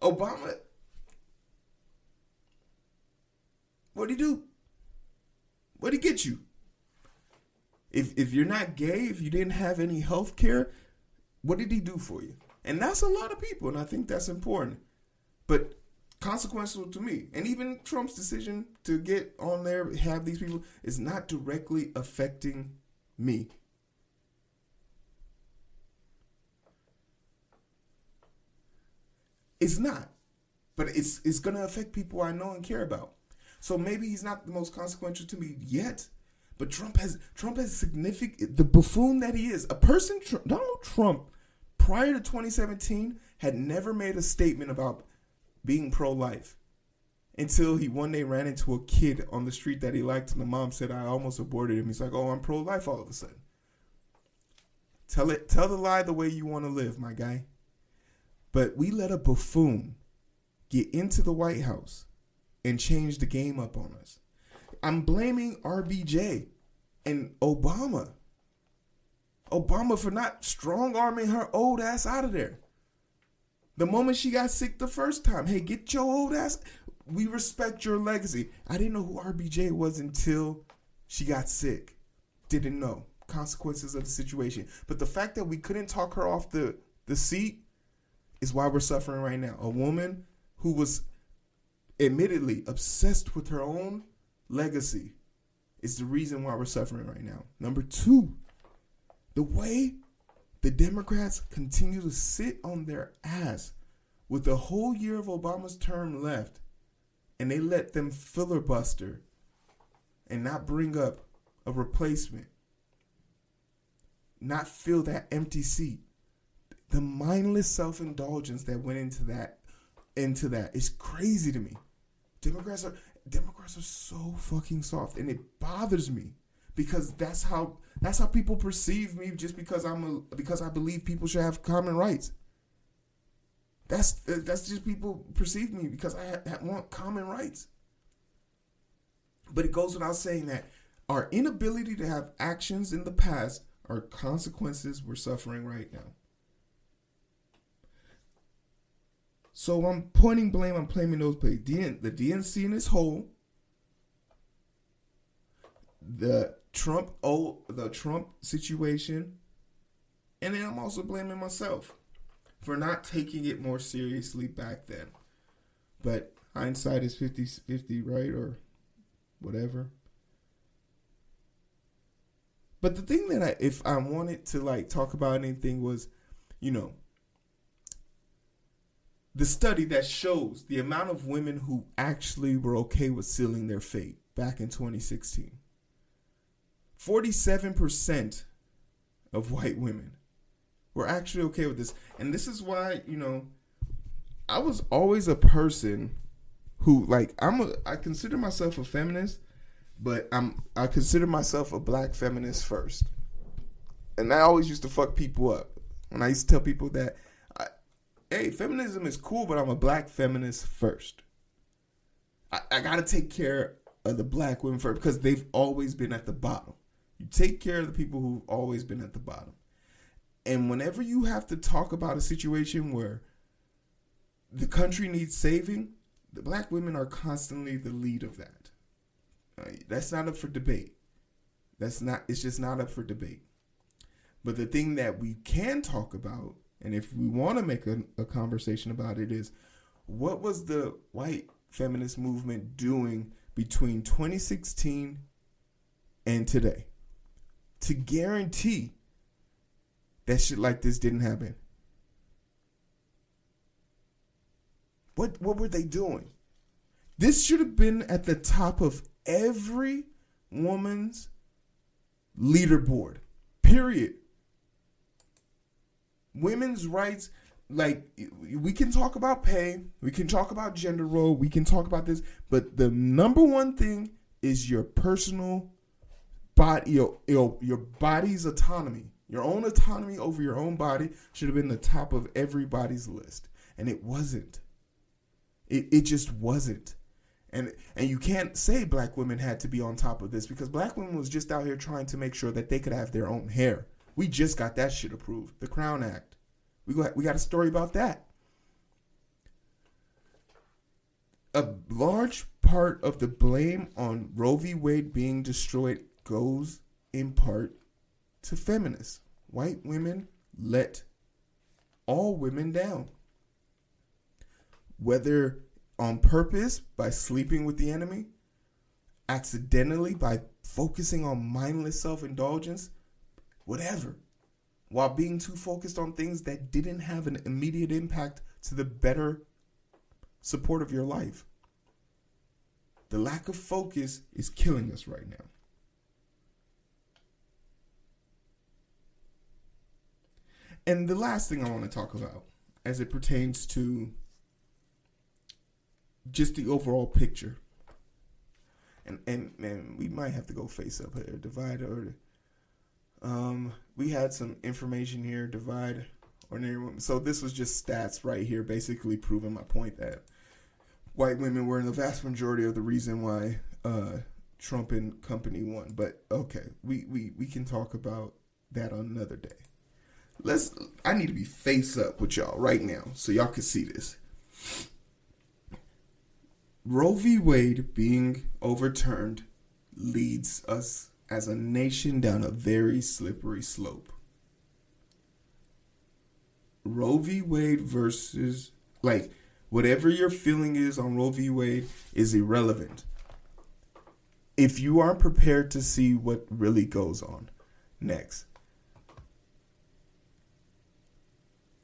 Obama, 0.00 0.54
what'd 3.92 4.16
he 4.16 4.16
do? 4.16 4.44
What'd 5.78 6.02
he 6.02 6.08
get 6.08 6.24
you? 6.24 6.40
If 7.90 8.16
if 8.18 8.32
you're 8.32 8.46
not 8.46 8.74
gay, 8.74 9.00
if 9.04 9.20
you 9.20 9.28
didn't 9.28 9.50
have 9.50 9.78
any 9.78 10.00
health 10.00 10.34
care, 10.34 10.70
what 11.48 11.56
did 11.56 11.72
he 11.72 11.80
do 11.80 11.96
for 11.96 12.22
you? 12.22 12.34
And 12.62 12.78
that's 12.78 13.00
a 13.00 13.06
lot 13.06 13.32
of 13.32 13.40
people, 13.40 13.70
and 13.70 13.78
I 13.78 13.84
think 13.84 14.06
that's 14.06 14.28
important. 14.28 14.80
But 15.46 15.80
consequential 16.20 16.84
to 16.88 17.00
me, 17.00 17.28
and 17.32 17.46
even 17.46 17.80
Trump's 17.84 18.12
decision 18.12 18.66
to 18.84 18.98
get 18.98 19.34
on 19.40 19.64
there, 19.64 19.90
have 19.96 20.26
these 20.26 20.40
people, 20.40 20.62
is 20.82 20.98
not 20.98 21.26
directly 21.26 21.90
affecting 21.96 22.72
me. 23.16 23.48
It's 29.58 29.78
not. 29.78 30.10
But 30.76 30.88
it's 30.88 31.22
it's 31.24 31.38
gonna 31.38 31.64
affect 31.64 31.94
people 31.94 32.20
I 32.20 32.32
know 32.32 32.50
and 32.50 32.62
care 32.62 32.82
about. 32.82 33.14
So 33.58 33.78
maybe 33.78 34.06
he's 34.06 34.22
not 34.22 34.44
the 34.44 34.52
most 34.52 34.74
consequential 34.74 35.26
to 35.26 35.36
me 35.38 35.56
yet, 35.60 36.08
but 36.58 36.70
Trump 36.70 36.98
has 36.98 37.16
Trump 37.34 37.56
has 37.56 37.74
significant 37.74 38.58
the 38.58 38.64
buffoon 38.64 39.20
that 39.20 39.34
he 39.34 39.46
is. 39.46 39.66
A 39.70 39.74
person 39.74 40.20
Donald 40.46 40.82
Trump 40.82 41.30
prior 41.88 42.12
to 42.12 42.20
2017 42.20 43.18
had 43.38 43.54
never 43.54 43.94
made 43.94 44.14
a 44.14 44.20
statement 44.20 44.70
about 44.70 45.06
being 45.64 45.90
pro-life 45.90 46.54
until 47.38 47.78
he 47.78 47.88
one 47.88 48.12
day 48.12 48.22
ran 48.22 48.46
into 48.46 48.74
a 48.74 48.84
kid 48.84 49.26
on 49.32 49.46
the 49.46 49.50
street 49.50 49.80
that 49.80 49.94
he 49.94 50.02
liked 50.02 50.32
and 50.32 50.40
the 50.42 50.44
mom 50.44 50.70
said 50.70 50.90
I 50.90 51.06
almost 51.06 51.38
aborted 51.38 51.78
him. 51.78 51.86
He's 51.86 52.02
like, 52.02 52.12
"Oh, 52.12 52.28
I'm 52.28 52.40
pro-life 52.40 52.86
all 52.86 53.00
of 53.00 53.08
a 53.08 53.12
sudden." 53.14 53.40
Tell 55.08 55.30
it 55.30 55.48
tell 55.48 55.66
the 55.66 55.78
lie 55.78 56.02
the 56.02 56.12
way 56.12 56.28
you 56.28 56.44
want 56.44 56.66
to 56.66 56.70
live, 56.70 56.98
my 56.98 57.14
guy. 57.14 57.46
But 58.52 58.76
we 58.76 58.90
let 58.90 59.10
a 59.10 59.16
buffoon 59.16 59.94
get 60.68 60.90
into 60.90 61.22
the 61.22 61.32
White 61.32 61.62
House 61.62 62.04
and 62.66 62.78
change 62.78 63.16
the 63.16 63.24
game 63.24 63.58
up 63.58 63.78
on 63.78 63.94
us. 63.98 64.20
I'm 64.82 65.00
blaming 65.06 65.56
RBJ 65.64 66.48
and 67.06 67.34
Obama. 67.40 68.12
Obama 69.50 69.98
for 69.98 70.10
not 70.10 70.44
strong 70.44 70.96
arming 70.96 71.28
her 71.28 71.54
old 71.54 71.80
ass 71.80 72.06
out 72.06 72.24
of 72.24 72.32
there. 72.32 72.60
The 73.76 73.86
moment 73.86 74.16
she 74.16 74.30
got 74.30 74.50
sick 74.50 74.78
the 74.78 74.88
first 74.88 75.24
time, 75.24 75.46
hey, 75.46 75.60
get 75.60 75.92
your 75.92 76.02
old 76.02 76.34
ass. 76.34 76.58
We 77.06 77.26
respect 77.26 77.84
your 77.84 77.98
legacy. 77.98 78.50
I 78.66 78.76
didn't 78.76 78.94
know 78.94 79.04
who 79.04 79.20
RBJ 79.20 79.70
was 79.70 80.00
until 80.00 80.64
she 81.06 81.24
got 81.24 81.48
sick. 81.48 81.96
Didn't 82.48 82.78
know 82.78 83.04
consequences 83.28 83.94
of 83.94 84.04
the 84.04 84.10
situation. 84.10 84.66
But 84.86 84.98
the 84.98 85.06
fact 85.06 85.36
that 85.36 85.44
we 85.44 85.58
couldn't 85.58 85.86
talk 85.86 86.14
her 86.14 86.26
off 86.26 86.50
the, 86.50 86.76
the 87.06 87.14
seat 87.14 87.60
is 88.40 88.52
why 88.52 88.66
we're 88.66 88.80
suffering 88.80 89.22
right 89.22 89.38
now. 89.38 89.56
A 89.60 89.68
woman 89.68 90.24
who 90.56 90.72
was 90.72 91.02
admittedly 92.00 92.64
obsessed 92.66 93.36
with 93.36 93.48
her 93.48 93.62
own 93.62 94.02
legacy 94.48 95.14
is 95.82 95.98
the 95.98 96.04
reason 96.04 96.42
why 96.42 96.54
we're 96.54 96.64
suffering 96.64 97.06
right 97.06 97.22
now. 97.22 97.44
Number 97.60 97.82
two, 97.82 98.34
the 99.38 99.42
way 99.44 99.94
the 100.62 100.70
Democrats 100.72 101.38
continue 101.38 102.00
to 102.00 102.10
sit 102.10 102.58
on 102.64 102.86
their 102.86 103.12
ass 103.22 103.70
with 104.28 104.44
the 104.44 104.56
whole 104.56 104.96
year 104.96 105.16
of 105.16 105.26
Obama's 105.26 105.76
term 105.76 106.20
left 106.20 106.58
and 107.38 107.48
they 107.48 107.60
let 107.60 107.92
them 107.92 108.10
filibuster 108.10 109.20
and 110.26 110.42
not 110.42 110.66
bring 110.66 110.98
up 110.98 111.20
a 111.66 111.70
replacement, 111.70 112.48
not 114.40 114.66
fill 114.66 115.04
that 115.04 115.28
empty 115.30 115.62
seat. 115.62 116.00
The 116.90 117.00
mindless 117.00 117.68
self-indulgence 117.68 118.64
that 118.64 118.80
went 118.80 118.98
into 118.98 119.22
that 119.26 119.60
into 120.16 120.48
that 120.48 120.74
is 120.74 120.88
crazy 120.88 121.52
to 121.52 121.60
me. 121.60 121.74
Democrats 122.40 122.84
are 122.84 122.96
Democrats 123.28 123.78
are 123.78 123.82
so 123.82 124.34
fucking 124.36 124.82
soft 124.82 125.16
and 125.16 125.30
it 125.30 125.60
bothers 125.60 126.10
me 126.10 126.32
because 126.78 127.12
that's 127.14 127.42
how 127.42 127.76
that's 128.00 128.20
how 128.20 128.26
people 128.26 128.54
perceive 128.54 129.16
me 129.16 129.32
just 129.34 129.56
because 129.56 129.84
I'm 129.84 130.24
a 130.30 130.36
because 130.36 130.62
I 130.62 130.70
believe 130.70 131.04
people 131.04 131.26
should 131.26 131.42
have 131.42 131.60
common 131.60 131.96
rights. 131.96 132.30
That's 133.88 134.12
that's 134.24 134.68
just 134.68 134.84
people 134.84 135.26
perceive 135.34 135.72
me 135.72 135.88
because 135.88 136.14
I, 136.14 136.38
I 136.48 136.64
want 136.64 136.90
common 136.90 137.26
rights. 137.26 137.66
But 139.52 139.64
it 139.64 139.72
goes 139.72 139.94
without 139.94 140.14
saying 140.14 140.46
that 140.46 140.66
our 141.08 141.28
inability 141.32 141.96
to 141.96 142.06
have 142.06 142.30
actions 142.38 142.92
in 142.92 143.02
the 143.02 143.10
past 143.10 143.64
are 143.88 144.00
consequences 144.00 145.02
we're 145.02 145.16
suffering 145.16 145.66
right 145.66 145.92
now. 145.92 146.12
So 149.52 149.84
I'm 149.86 150.02
pointing 150.12 150.52
blame, 150.52 150.76
I'm 150.76 150.86
blaming 150.86 151.18
those. 151.18 151.40
The 151.40 151.58
DNC 151.58 152.64
in 152.64 152.72
its 152.72 152.86
whole, 152.86 153.26
the 156.16 156.54
Trump 156.72 157.12
oh 157.22 157.62
the 157.68 157.88
Trump 157.88 158.28
situation, 158.40 159.38
and 160.40 160.54
then 160.54 160.64
I'm 160.64 160.78
also 160.78 161.02
blaming 161.02 161.38
myself 161.38 161.94
for 162.60 162.76
not 162.76 163.04
taking 163.04 163.44
it 163.44 163.60
more 163.60 163.78
seriously 163.78 164.46
back 164.46 164.86
then. 164.86 165.08
But 166.02 166.32
hindsight 166.54 167.02
is 167.02 167.14
50 167.16 167.44
50, 167.44 168.02
right? 168.02 168.30
Or 168.30 168.58
whatever. 169.40 169.90
But 172.80 172.96
the 172.96 173.02
thing 173.02 173.28
that 173.28 173.42
I, 173.42 173.56
if 173.58 173.84
I 173.84 173.96
wanted 173.96 174.46
to 174.46 174.60
like 174.60 174.88
talk 174.88 175.12
about 175.12 175.34
anything 175.34 175.82
was, 175.82 176.08
you 176.60 176.70
know, 176.70 176.94
the 179.34 179.46
study 179.46 179.84
that 179.86 180.06
shows 180.06 180.64
the 180.68 180.78
amount 180.78 181.10
of 181.10 181.26
women 181.26 181.58
who 181.58 181.86
actually 181.96 182.56
were 182.56 182.76
okay 182.76 183.10
with 183.10 183.26
sealing 183.26 183.66
their 183.66 183.80
fate 183.80 184.18
back 184.34 184.60
in 184.60 184.68
2016. 184.68 185.58
47% 186.98 188.44
of 189.32 189.52
white 189.52 189.78
women 189.78 190.16
were 190.94 191.08
actually 191.08 191.44
okay 191.44 191.66
with 191.66 191.78
this. 191.78 191.94
And 192.18 192.34
this 192.34 192.48
is 192.48 192.62
why, 192.62 193.02
you 193.06 193.16
know, 193.16 193.46
I 194.48 194.58
was 194.58 194.82
always 194.90 195.28
a 195.28 195.36
person 195.36 196.14
who 196.78 197.04
like 197.06 197.34
I'm 197.38 197.60
a 197.60 197.72
I 197.84 197.96
consider 197.96 198.36
myself 198.36 198.78
a 198.78 198.84
feminist, 198.84 199.40
but 200.00 200.28
I'm 200.32 200.62
I 200.74 200.86
consider 200.86 201.26
myself 201.26 201.72
a 201.72 201.80
black 201.80 202.14
feminist 202.14 202.64
first. 202.64 203.04
And 204.16 204.32
I 204.32 204.40
always 204.40 204.68
used 204.68 204.82
to 204.82 204.88
fuck 204.88 205.14
people 205.14 205.52
up. 205.52 205.70
And 206.10 206.24
I 206.24 206.28
used 206.28 206.48
to 206.48 206.54
tell 206.54 206.60
people 206.60 206.88
that 206.90 207.16
I, 207.58 207.66
hey, 208.30 208.50
feminism 208.50 209.06
is 209.06 209.16
cool, 209.16 209.46
but 209.46 209.58
I'm 209.58 209.68
a 209.68 209.76
black 209.76 210.08
feminist 210.08 210.66
first. 210.66 211.22
I, 212.50 212.60
I 212.72 212.80
gotta 212.80 213.02
take 213.02 213.30
care 213.30 213.74
of 214.04 214.16
the 214.16 214.24
black 214.24 214.64
women 214.64 214.78
first 214.78 215.00
because 215.00 215.20
they've 215.20 215.44
always 215.52 215.94
been 215.94 216.12
at 216.12 216.26
the 216.26 216.32
bottom. 216.32 216.74
You 217.18 217.26
take 217.26 217.60
care 217.60 217.80
of 217.80 217.86
the 217.86 217.92
people 217.92 218.20
who've 218.20 218.48
always 218.48 218.84
been 218.84 219.00
at 219.00 219.12
the 219.12 219.18
bottom. 219.18 219.54
And 220.46 220.70
whenever 220.70 221.02
you 221.02 221.24
have 221.24 221.46
to 221.48 221.56
talk 221.56 221.92
about 221.92 222.16
a 222.16 222.22
situation 222.22 222.92
where 222.92 223.22
the 224.50 224.66
country 224.66 225.08
needs 225.08 225.36
saving, 225.36 225.90
the 226.32 226.42
black 226.42 226.70
women 226.70 226.96
are 226.96 227.06
constantly 227.06 227.76
the 227.76 227.90
lead 227.90 228.22
of 228.22 228.36
that. 228.38 228.70
Uh, 229.60 229.70
that's 229.88 230.12
not 230.12 230.28
up 230.28 230.36
for 230.36 230.48
debate. 230.48 230.94
That's 231.78 232.00
not, 232.00 232.22
it's 232.28 232.42
just 232.42 232.60
not 232.60 232.80
up 232.80 232.90
for 232.90 233.02
debate. 233.02 233.42
But 234.44 234.56
the 234.56 234.66
thing 234.66 234.94
that 234.94 235.18
we 235.18 235.34
can 235.44 235.82
talk 235.82 236.14
about, 236.14 236.54
and 236.80 236.94
if 236.94 237.12
we 237.12 237.28
want 237.28 237.58
to 237.58 237.64
make 237.64 237.86
a, 237.86 238.02
a 238.16 238.24
conversation 238.24 238.90
about 238.90 239.18
it, 239.18 239.32
is 239.32 239.52
what 240.06 240.40
was 240.40 240.64
the 240.64 240.96
white 241.12 241.50
feminist 241.70 242.18
movement 242.18 242.76
doing 242.76 243.32
between 243.54 244.02
2016 244.02 245.18
and 246.24 246.48
today? 246.48 246.87
To 247.80 247.94
guarantee 247.94 248.94
that 250.26 250.40
shit 250.40 250.58
like 250.58 250.82
this 250.82 250.98
didn't 250.98 251.20
happen. 251.20 251.54
What 255.14 255.40
what 255.40 255.58
were 255.58 255.68
they 255.68 255.82
doing? 255.82 256.30
This 257.16 257.44
should 257.44 257.60
have 257.60 257.74
been 257.76 258.02
at 258.02 258.24
the 258.24 258.36
top 258.36 258.80
of 258.80 259.02
every 259.26 260.04
woman's 260.50 261.28
leaderboard. 262.40 263.16
Period. 263.62 264.14
Women's 266.34 266.86
rights 266.86 267.30
like 267.70 268.08
we 268.54 268.72
can 268.72 268.90
talk 268.90 269.16
about 269.16 269.42
pay, 269.42 269.82
we 270.00 270.10
can 270.10 270.26
talk 270.26 270.50
about 270.50 270.74
gender 270.74 271.06
role, 271.06 271.36
we 271.36 271.48
can 271.48 271.64
talk 271.64 271.86
about 271.86 272.06
this, 272.06 272.22
but 272.48 272.76
the 272.76 272.88
number 272.90 273.42
one 273.42 273.76
thing 273.76 274.10
is 274.40 274.70
your 274.70 274.82
personal 274.82 275.70
body 276.58 276.90
your, 276.90 277.18
your 277.26 277.56
your 277.60 277.78
body's 277.78 278.44
autonomy 278.44 279.10
your 279.28 279.44
own 279.44 279.64
autonomy 279.64 280.18
over 280.18 280.42
your 280.42 280.58
own 280.58 280.76
body 280.76 281.10
should 281.32 281.48
have 281.48 281.54
been 281.54 281.68
the 281.68 281.76
top 281.76 282.12
of 282.12 282.28
everybody's 282.34 283.08
list. 283.08 283.48
And 283.76 283.88
it 283.88 284.02
wasn't. 284.02 284.60
It, 285.68 285.88
it 285.92 286.00
just 286.02 286.32
wasn't. 286.32 286.94
And 287.50 287.72
and 287.96 288.08
you 288.08 288.18
can't 288.18 288.56
say 288.56 288.84
black 288.84 289.16
women 289.16 289.38
had 289.38 289.60
to 289.60 289.68
be 289.68 289.80
on 289.80 289.96
top 289.96 290.20
of 290.22 290.30
this 290.30 290.46
because 290.46 290.68
black 290.68 290.96
women 290.96 291.16
was 291.16 291.28
just 291.28 291.50
out 291.50 291.64
here 291.64 291.76
trying 291.76 292.06
to 292.06 292.16
make 292.16 292.34
sure 292.34 292.50
that 292.50 292.68
they 292.68 292.78
could 292.78 292.92
have 292.92 293.12
their 293.12 293.28
own 293.28 293.48
hair. 293.48 293.86
We 294.16 294.28
just 294.28 294.58
got 294.58 294.76
that 294.76 294.92
shit 294.92 295.12
approved. 295.12 295.60
The 295.60 295.66
crown 295.66 296.02
act. 296.02 296.36
We 296.86 296.94
got 296.94 297.16
we 297.16 297.24
got 297.24 297.36
a 297.36 297.38
story 297.38 297.68
about 297.68 297.94
that. 297.94 298.26
A 301.54 301.68
large 301.88 302.44
part 302.60 303.02
of 303.02 303.18
the 303.18 303.28
blame 303.28 303.88
on 303.96 304.30
Roe 304.34 304.56
v. 304.56 304.74
Wade 304.74 305.12
being 305.14 305.42
destroyed 305.42 306.00
goes 306.28 306.80
in 307.14 307.32
part 307.32 307.74
to 308.42 308.54
feminists. 308.54 309.20
White 309.46 309.80
women 309.82 310.28
let 310.60 311.02
all 312.04 312.36
women 312.36 312.70
down. 312.70 313.08
Whether 314.98 315.60
on 315.98 316.18
purpose 316.18 316.80
by 316.80 317.08
sleeping 317.08 317.64
with 317.64 317.78
the 317.78 317.90
enemy, 317.90 318.26
accidentally 319.28 320.14
by 320.14 320.42
focusing 320.62 321.24
on 321.24 321.42
mindless 321.50 322.02
self 322.02 322.22
indulgence, 322.22 322.90
whatever, 323.64 324.16
while 324.90 325.14
being 325.14 325.38
too 325.38 325.56
focused 325.56 325.98
on 325.98 326.12
things 326.12 326.42
that 326.42 326.70
didn't 326.70 327.00
have 327.00 327.26
an 327.26 327.40
immediate 327.46 327.90
impact 327.90 328.42
to 328.64 328.74
the 328.74 328.84
better 328.84 329.44
support 330.42 330.82
of 330.82 330.92
your 330.92 331.04
life. 331.04 331.46
The 333.08 333.18
lack 333.18 333.48
of 333.48 333.56
focus 333.56 334.20
is 334.34 334.50
killing 334.50 334.92
us 334.92 335.08
right 335.08 335.26
now. 335.26 335.46
And 340.88 341.06
the 341.06 341.14
last 341.14 341.50
thing 341.50 341.62
I 341.62 341.70
want 341.70 341.82
to 341.82 341.88
talk 341.90 342.14
about 342.14 342.44
as 342.86 342.98
it 342.98 343.10
pertains 343.10 343.66
to 343.66 344.10
just 346.30 346.54
the 346.54 346.66
overall 346.66 347.06
picture. 347.06 347.58
And 349.04 349.18
and 349.26 349.52
and 349.58 349.98
we 349.98 350.08
might 350.08 350.32
have 350.32 350.46
to 350.46 350.54
go 350.54 350.66
face 350.66 350.98
up 350.98 351.12
here. 351.12 351.38
Divide 351.38 351.82
or 351.82 352.16
um 353.20 353.74
we 353.96 354.08
had 354.08 354.32
some 354.32 354.56
information 354.62 355.22
here, 355.22 355.46
divide 355.46 356.06
ordinary 356.50 356.78
women. 356.78 357.00
So 357.00 357.18
this 357.18 357.42
was 357.42 357.52
just 357.52 357.86
stats 357.86 358.24
right 358.24 358.46
here, 358.46 358.62
basically 358.62 359.18
proving 359.18 359.52
my 359.52 359.64
point 359.64 359.98
that 359.98 360.22
white 361.14 361.36
women 361.36 361.66
were 361.66 361.80
in 361.80 361.84
the 361.84 361.92
vast 361.92 362.24
majority 362.24 362.64
of 362.64 362.74
the 362.74 362.80
reason 362.80 363.20
why 363.20 363.60
uh, 363.84 364.20
Trump 364.58 364.92
and 364.92 365.20
company 365.20 365.64
won. 365.64 365.92
But 365.94 366.22
okay, 366.30 366.70
we, 366.82 367.04
we, 367.08 367.32
we 367.36 367.44
can 367.44 367.66
talk 367.66 367.92
about 367.92 368.32
that 368.70 368.92
on 368.92 369.00
another 369.00 369.36
day. 369.36 369.67
Let's. 370.42 370.74
I 371.04 371.14
need 371.14 371.26
to 371.26 371.32
be 371.32 371.44
face 371.44 371.98
up 371.98 372.20
with 372.20 372.36
y'all 372.36 372.58
right 372.58 372.82
now, 372.82 373.04
so 373.14 373.32
y'all 373.32 373.46
can 373.46 373.62
see 373.62 373.84
this. 373.84 374.16
Roe 376.84 377.14
v. 377.14 377.38
Wade 377.38 377.92
being 377.92 378.44
overturned 378.62 379.44
leads 379.94 380.64
us 380.66 381.10
as 381.28 381.46
a 381.46 381.54
nation 381.54 382.20
down 382.20 382.42
a 382.42 382.50
very 382.50 383.02
slippery 383.02 383.62
slope. 383.62 384.10
Roe 386.84 387.18
v. 387.18 387.42
Wade 387.42 387.82
versus, 387.82 388.70
like, 389.02 389.30
whatever 389.68 390.08
your 390.08 390.30
feeling 390.30 390.76
is 390.76 390.98
on 390.98 391.16
Roe 391.16 391.30
v. 391.30 391.50
Wade 391.50 391.88
is 392.14 392.32
irrelevant. 392.32 393.04
If 394.56 394.80
you 394.80 395.00
aren't 395.00 395.18
prepared 395.18 395.70
to 395.72 395.82
see 395.82 396.14
what 396.14 396.46
really 396.48 396.86
goes 396.86 397.22
on 397.22 397.50
next, 398.00 398.46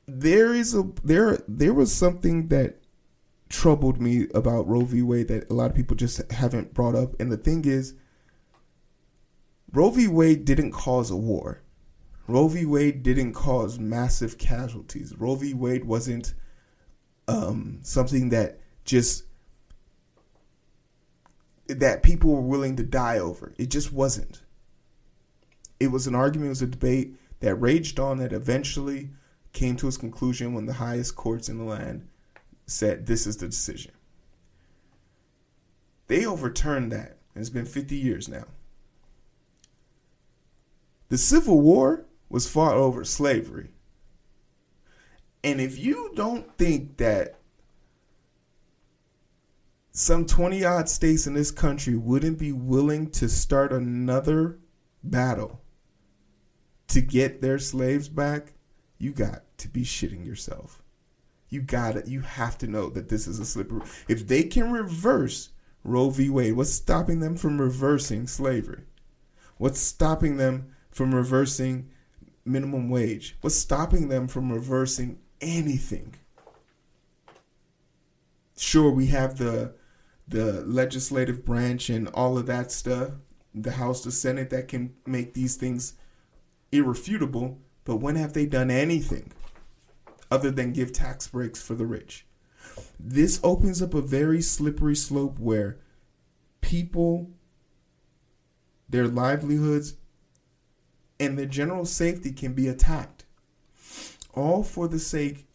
there 0.06 0.52
is 0.54 0.74
a 0.74 0.84
there 1.02 1.38
there 1.48 1.74
was 1.74 1.92
something 1.92 2.48
that 2.48 2.80
troubled 3.48 4.00
me 4.00 4.26
about 4.34 4.66
Roe 4.66 4.84
v. 4.84 5.02
Wade 5.02 5.28
that 5.28 5.50
a 5.50 5.54
lot 5.54 5.70
of 5.70 5.76
people 5.76 5.96
just 5.96 6.30
haven't 6.32 6.74
brought 6.74 6.94
up, 6.94 7.18
and 7.20 7.30
the 7.30 7.36
thing 7.36 7.64
is, 7.64 7.94
Roe 9.72 9.90
v. 9.90 10.08
Wade 10.08 10.44
didn't 10.44 10.72
cause 10.72 11.10
a 11.10 11.16
war. 11.16 11.62
Roe 12.26 12.48
v. 12.48 12.64
Wade 12.64 13.02
didn't 13.02 13.34
cause 13.34 13.78
massive 13.78 14.38
casualties. 14.38 15.14
Roe 15.16 15.34
v. 15.34 15.54
Wade 15.54 15.84
wasn't 15.84 16.34
um, 17.28 17.78
something 17.82 18.30
that 18.30 18.60
just 18.84 19.24
that 21.66 22.02
people 22.02 22.30
were 22.30 22.40
willing 22.40 22.76
to 22.76 22.82
die 22.82 23.18
over. 23.18 23.54
It 23.56 23.70
just 23.70 23.92
wasn't. 23.92 24.42
It 25.80 25.88
was 25.88 26.06
an 26.06 26.14
argument, 26.14 26.46
it 26.46 26.50
was 26.50 26.62
a 26.62 26.66
debate 26.66 27.16
that 27.40 27.56
raged 27.56 27.98
on 27.98 28.18
that 28.18 28.32
eventually 28.32 29.10
came 29.54 29.76
to 29.76 29.88
its 29.88 29.96
conclusion 29.96 30.52
when 30.52 30.66
the 30.66 30.74
highest 30.74 31.16
courts 31.16 31.48
in 31.48 31.56
the 31.56 31.64
land 31.64 32.06
said 32.66 33.06
this 33.06 33.26
is 33.26 33.38
the 33.38 33.46
decision. 33.46 33.92
They 36.08 36.26
overturned 36.26 36.92
that. 36.92 37.16
It's 37.34 37.50
been 37.50 37.64
50 37.64 37.96
years 37.96 38.28
now. 38.28 38.44
The 41.08 41.16
Civil 41.16 41.60
War 41.60 42.04
was 42.28 42.48
fought 42.48 42.74
over 42.74 43.04
slavery. 43.04 43.70
And 45.42 45.60
if 45.60 45.78
you 45.78 46.12
don't 46.14 46.56
think 46.58 46.96
that 46.96 47.38
some 49.92 50.26
20 50.26 50.64
odd 50.64 50.88
states 50.88 51.26
in 51.26 51.34
this 51.34 51.50
country 51.50 51.96
wouldn't 51.96 52.38
be 52.38 52.50
willing 52.50 53.10
to 53.12 53.28
start 53.28 53.72
another 53.72 54.58
battle 55.02 55.60
to 56.88 57.00
get 57.00 57.40
their 57.40 57.58
slaves 57.58 58.08
back, 58.08 58.54
you 58.98 59.12
got 59.12 59.43
to 59.58 59.68
be 59.68 59.82
shitting 59.82 60.26
yourself. 60.26 60.82
You 61.48 61.62
got 61.62 61.96
it. 61.96 62.08
You 62.08 62.20
have 62.20 62.58
to 62.58 62.66
know 62.66 62.88
that 62.90 63.08
this 63.08 63.26
is 63.26 63.38
a 63.38 63.44
slippery. 63.44 63.82
If 64.08 64.26
they 64.26 64.42
can 64.42 64.72
reverse 64.72 65.50
Roe 65.84 66.10
v. 66.10 66.28
Wade, 66.30 66.54
what's 66.54 66.72
stopping 66.72 67.20
them 67.20 67.36
from 67.36 67.60
reversing 67.60 68.26
slavery? 68.26 68.84
What's 69.58 69.78
stopping 69.78 70.36
them 70.36 70.74
from 70.90 71.14
reversing 71.14 71.90
minimum 72.44 72.90
wage? 72.90 73.36
What's 73.40 73.56
stopping 73.56 74.08
them 74.08 74.26
from 74.26 74.50
reversing 74.50 75.18
anything? 75.40 76.14
Sure, 78.56 78.90
we 78.90 79.06
have 79.06 79.38
the 79.38 79.74
the 80.26 80.62
legislative 80.62 81.44
branch 81.44 81.90
and 81.90 82.08
all 82.08 82.38
of 82.38 82.46
that 82.46 82.72
stuff, 82.72 83.10
the 83.54 83.72
House, 83.72 84.02
the 84.02 84.10
Senate 84.10 84.48
that 84.50 84.68
can 84.68 84.94
make 85.06 85.34
these 85.34 85.56
things 85.56 85.94
irrefutable, 86.72 87.58
but 87.84 87.96
when 87.96 88.16
have 88.16 88.32
they 88.32 88.46
done 88.46 88.70
anything 88.70 89.30
other 90.34 90.50
than 90.50 90.72
give 90.72 90.92
tax 90.92 91.28
breaks 91.28 91.62
for 91.62 91.74
the 91.74 91.86
rich? 91.86 92.26
This 92.98 93.38
opens 93.44 93.80
up 93.80 93.94
a 93.94 94.00
very 94.00 94.42
slippery 94.42 94.96
slope 94.96 95.38
where 95.38 95.78
people, 96.60 97.30
their 98.88 99.06
livelihoods, 99.06 99.94
and 101.20 101.38
their 101.38 101.46
general 101.46 101.84
safety 101.84 102.32
can 102.32 102.52
be 102.52 102.66
attacked. 102.66 103.24
All 104.32 104.64
for 104.64 104.88
the 104.88 104.98
sake 104.98 105.46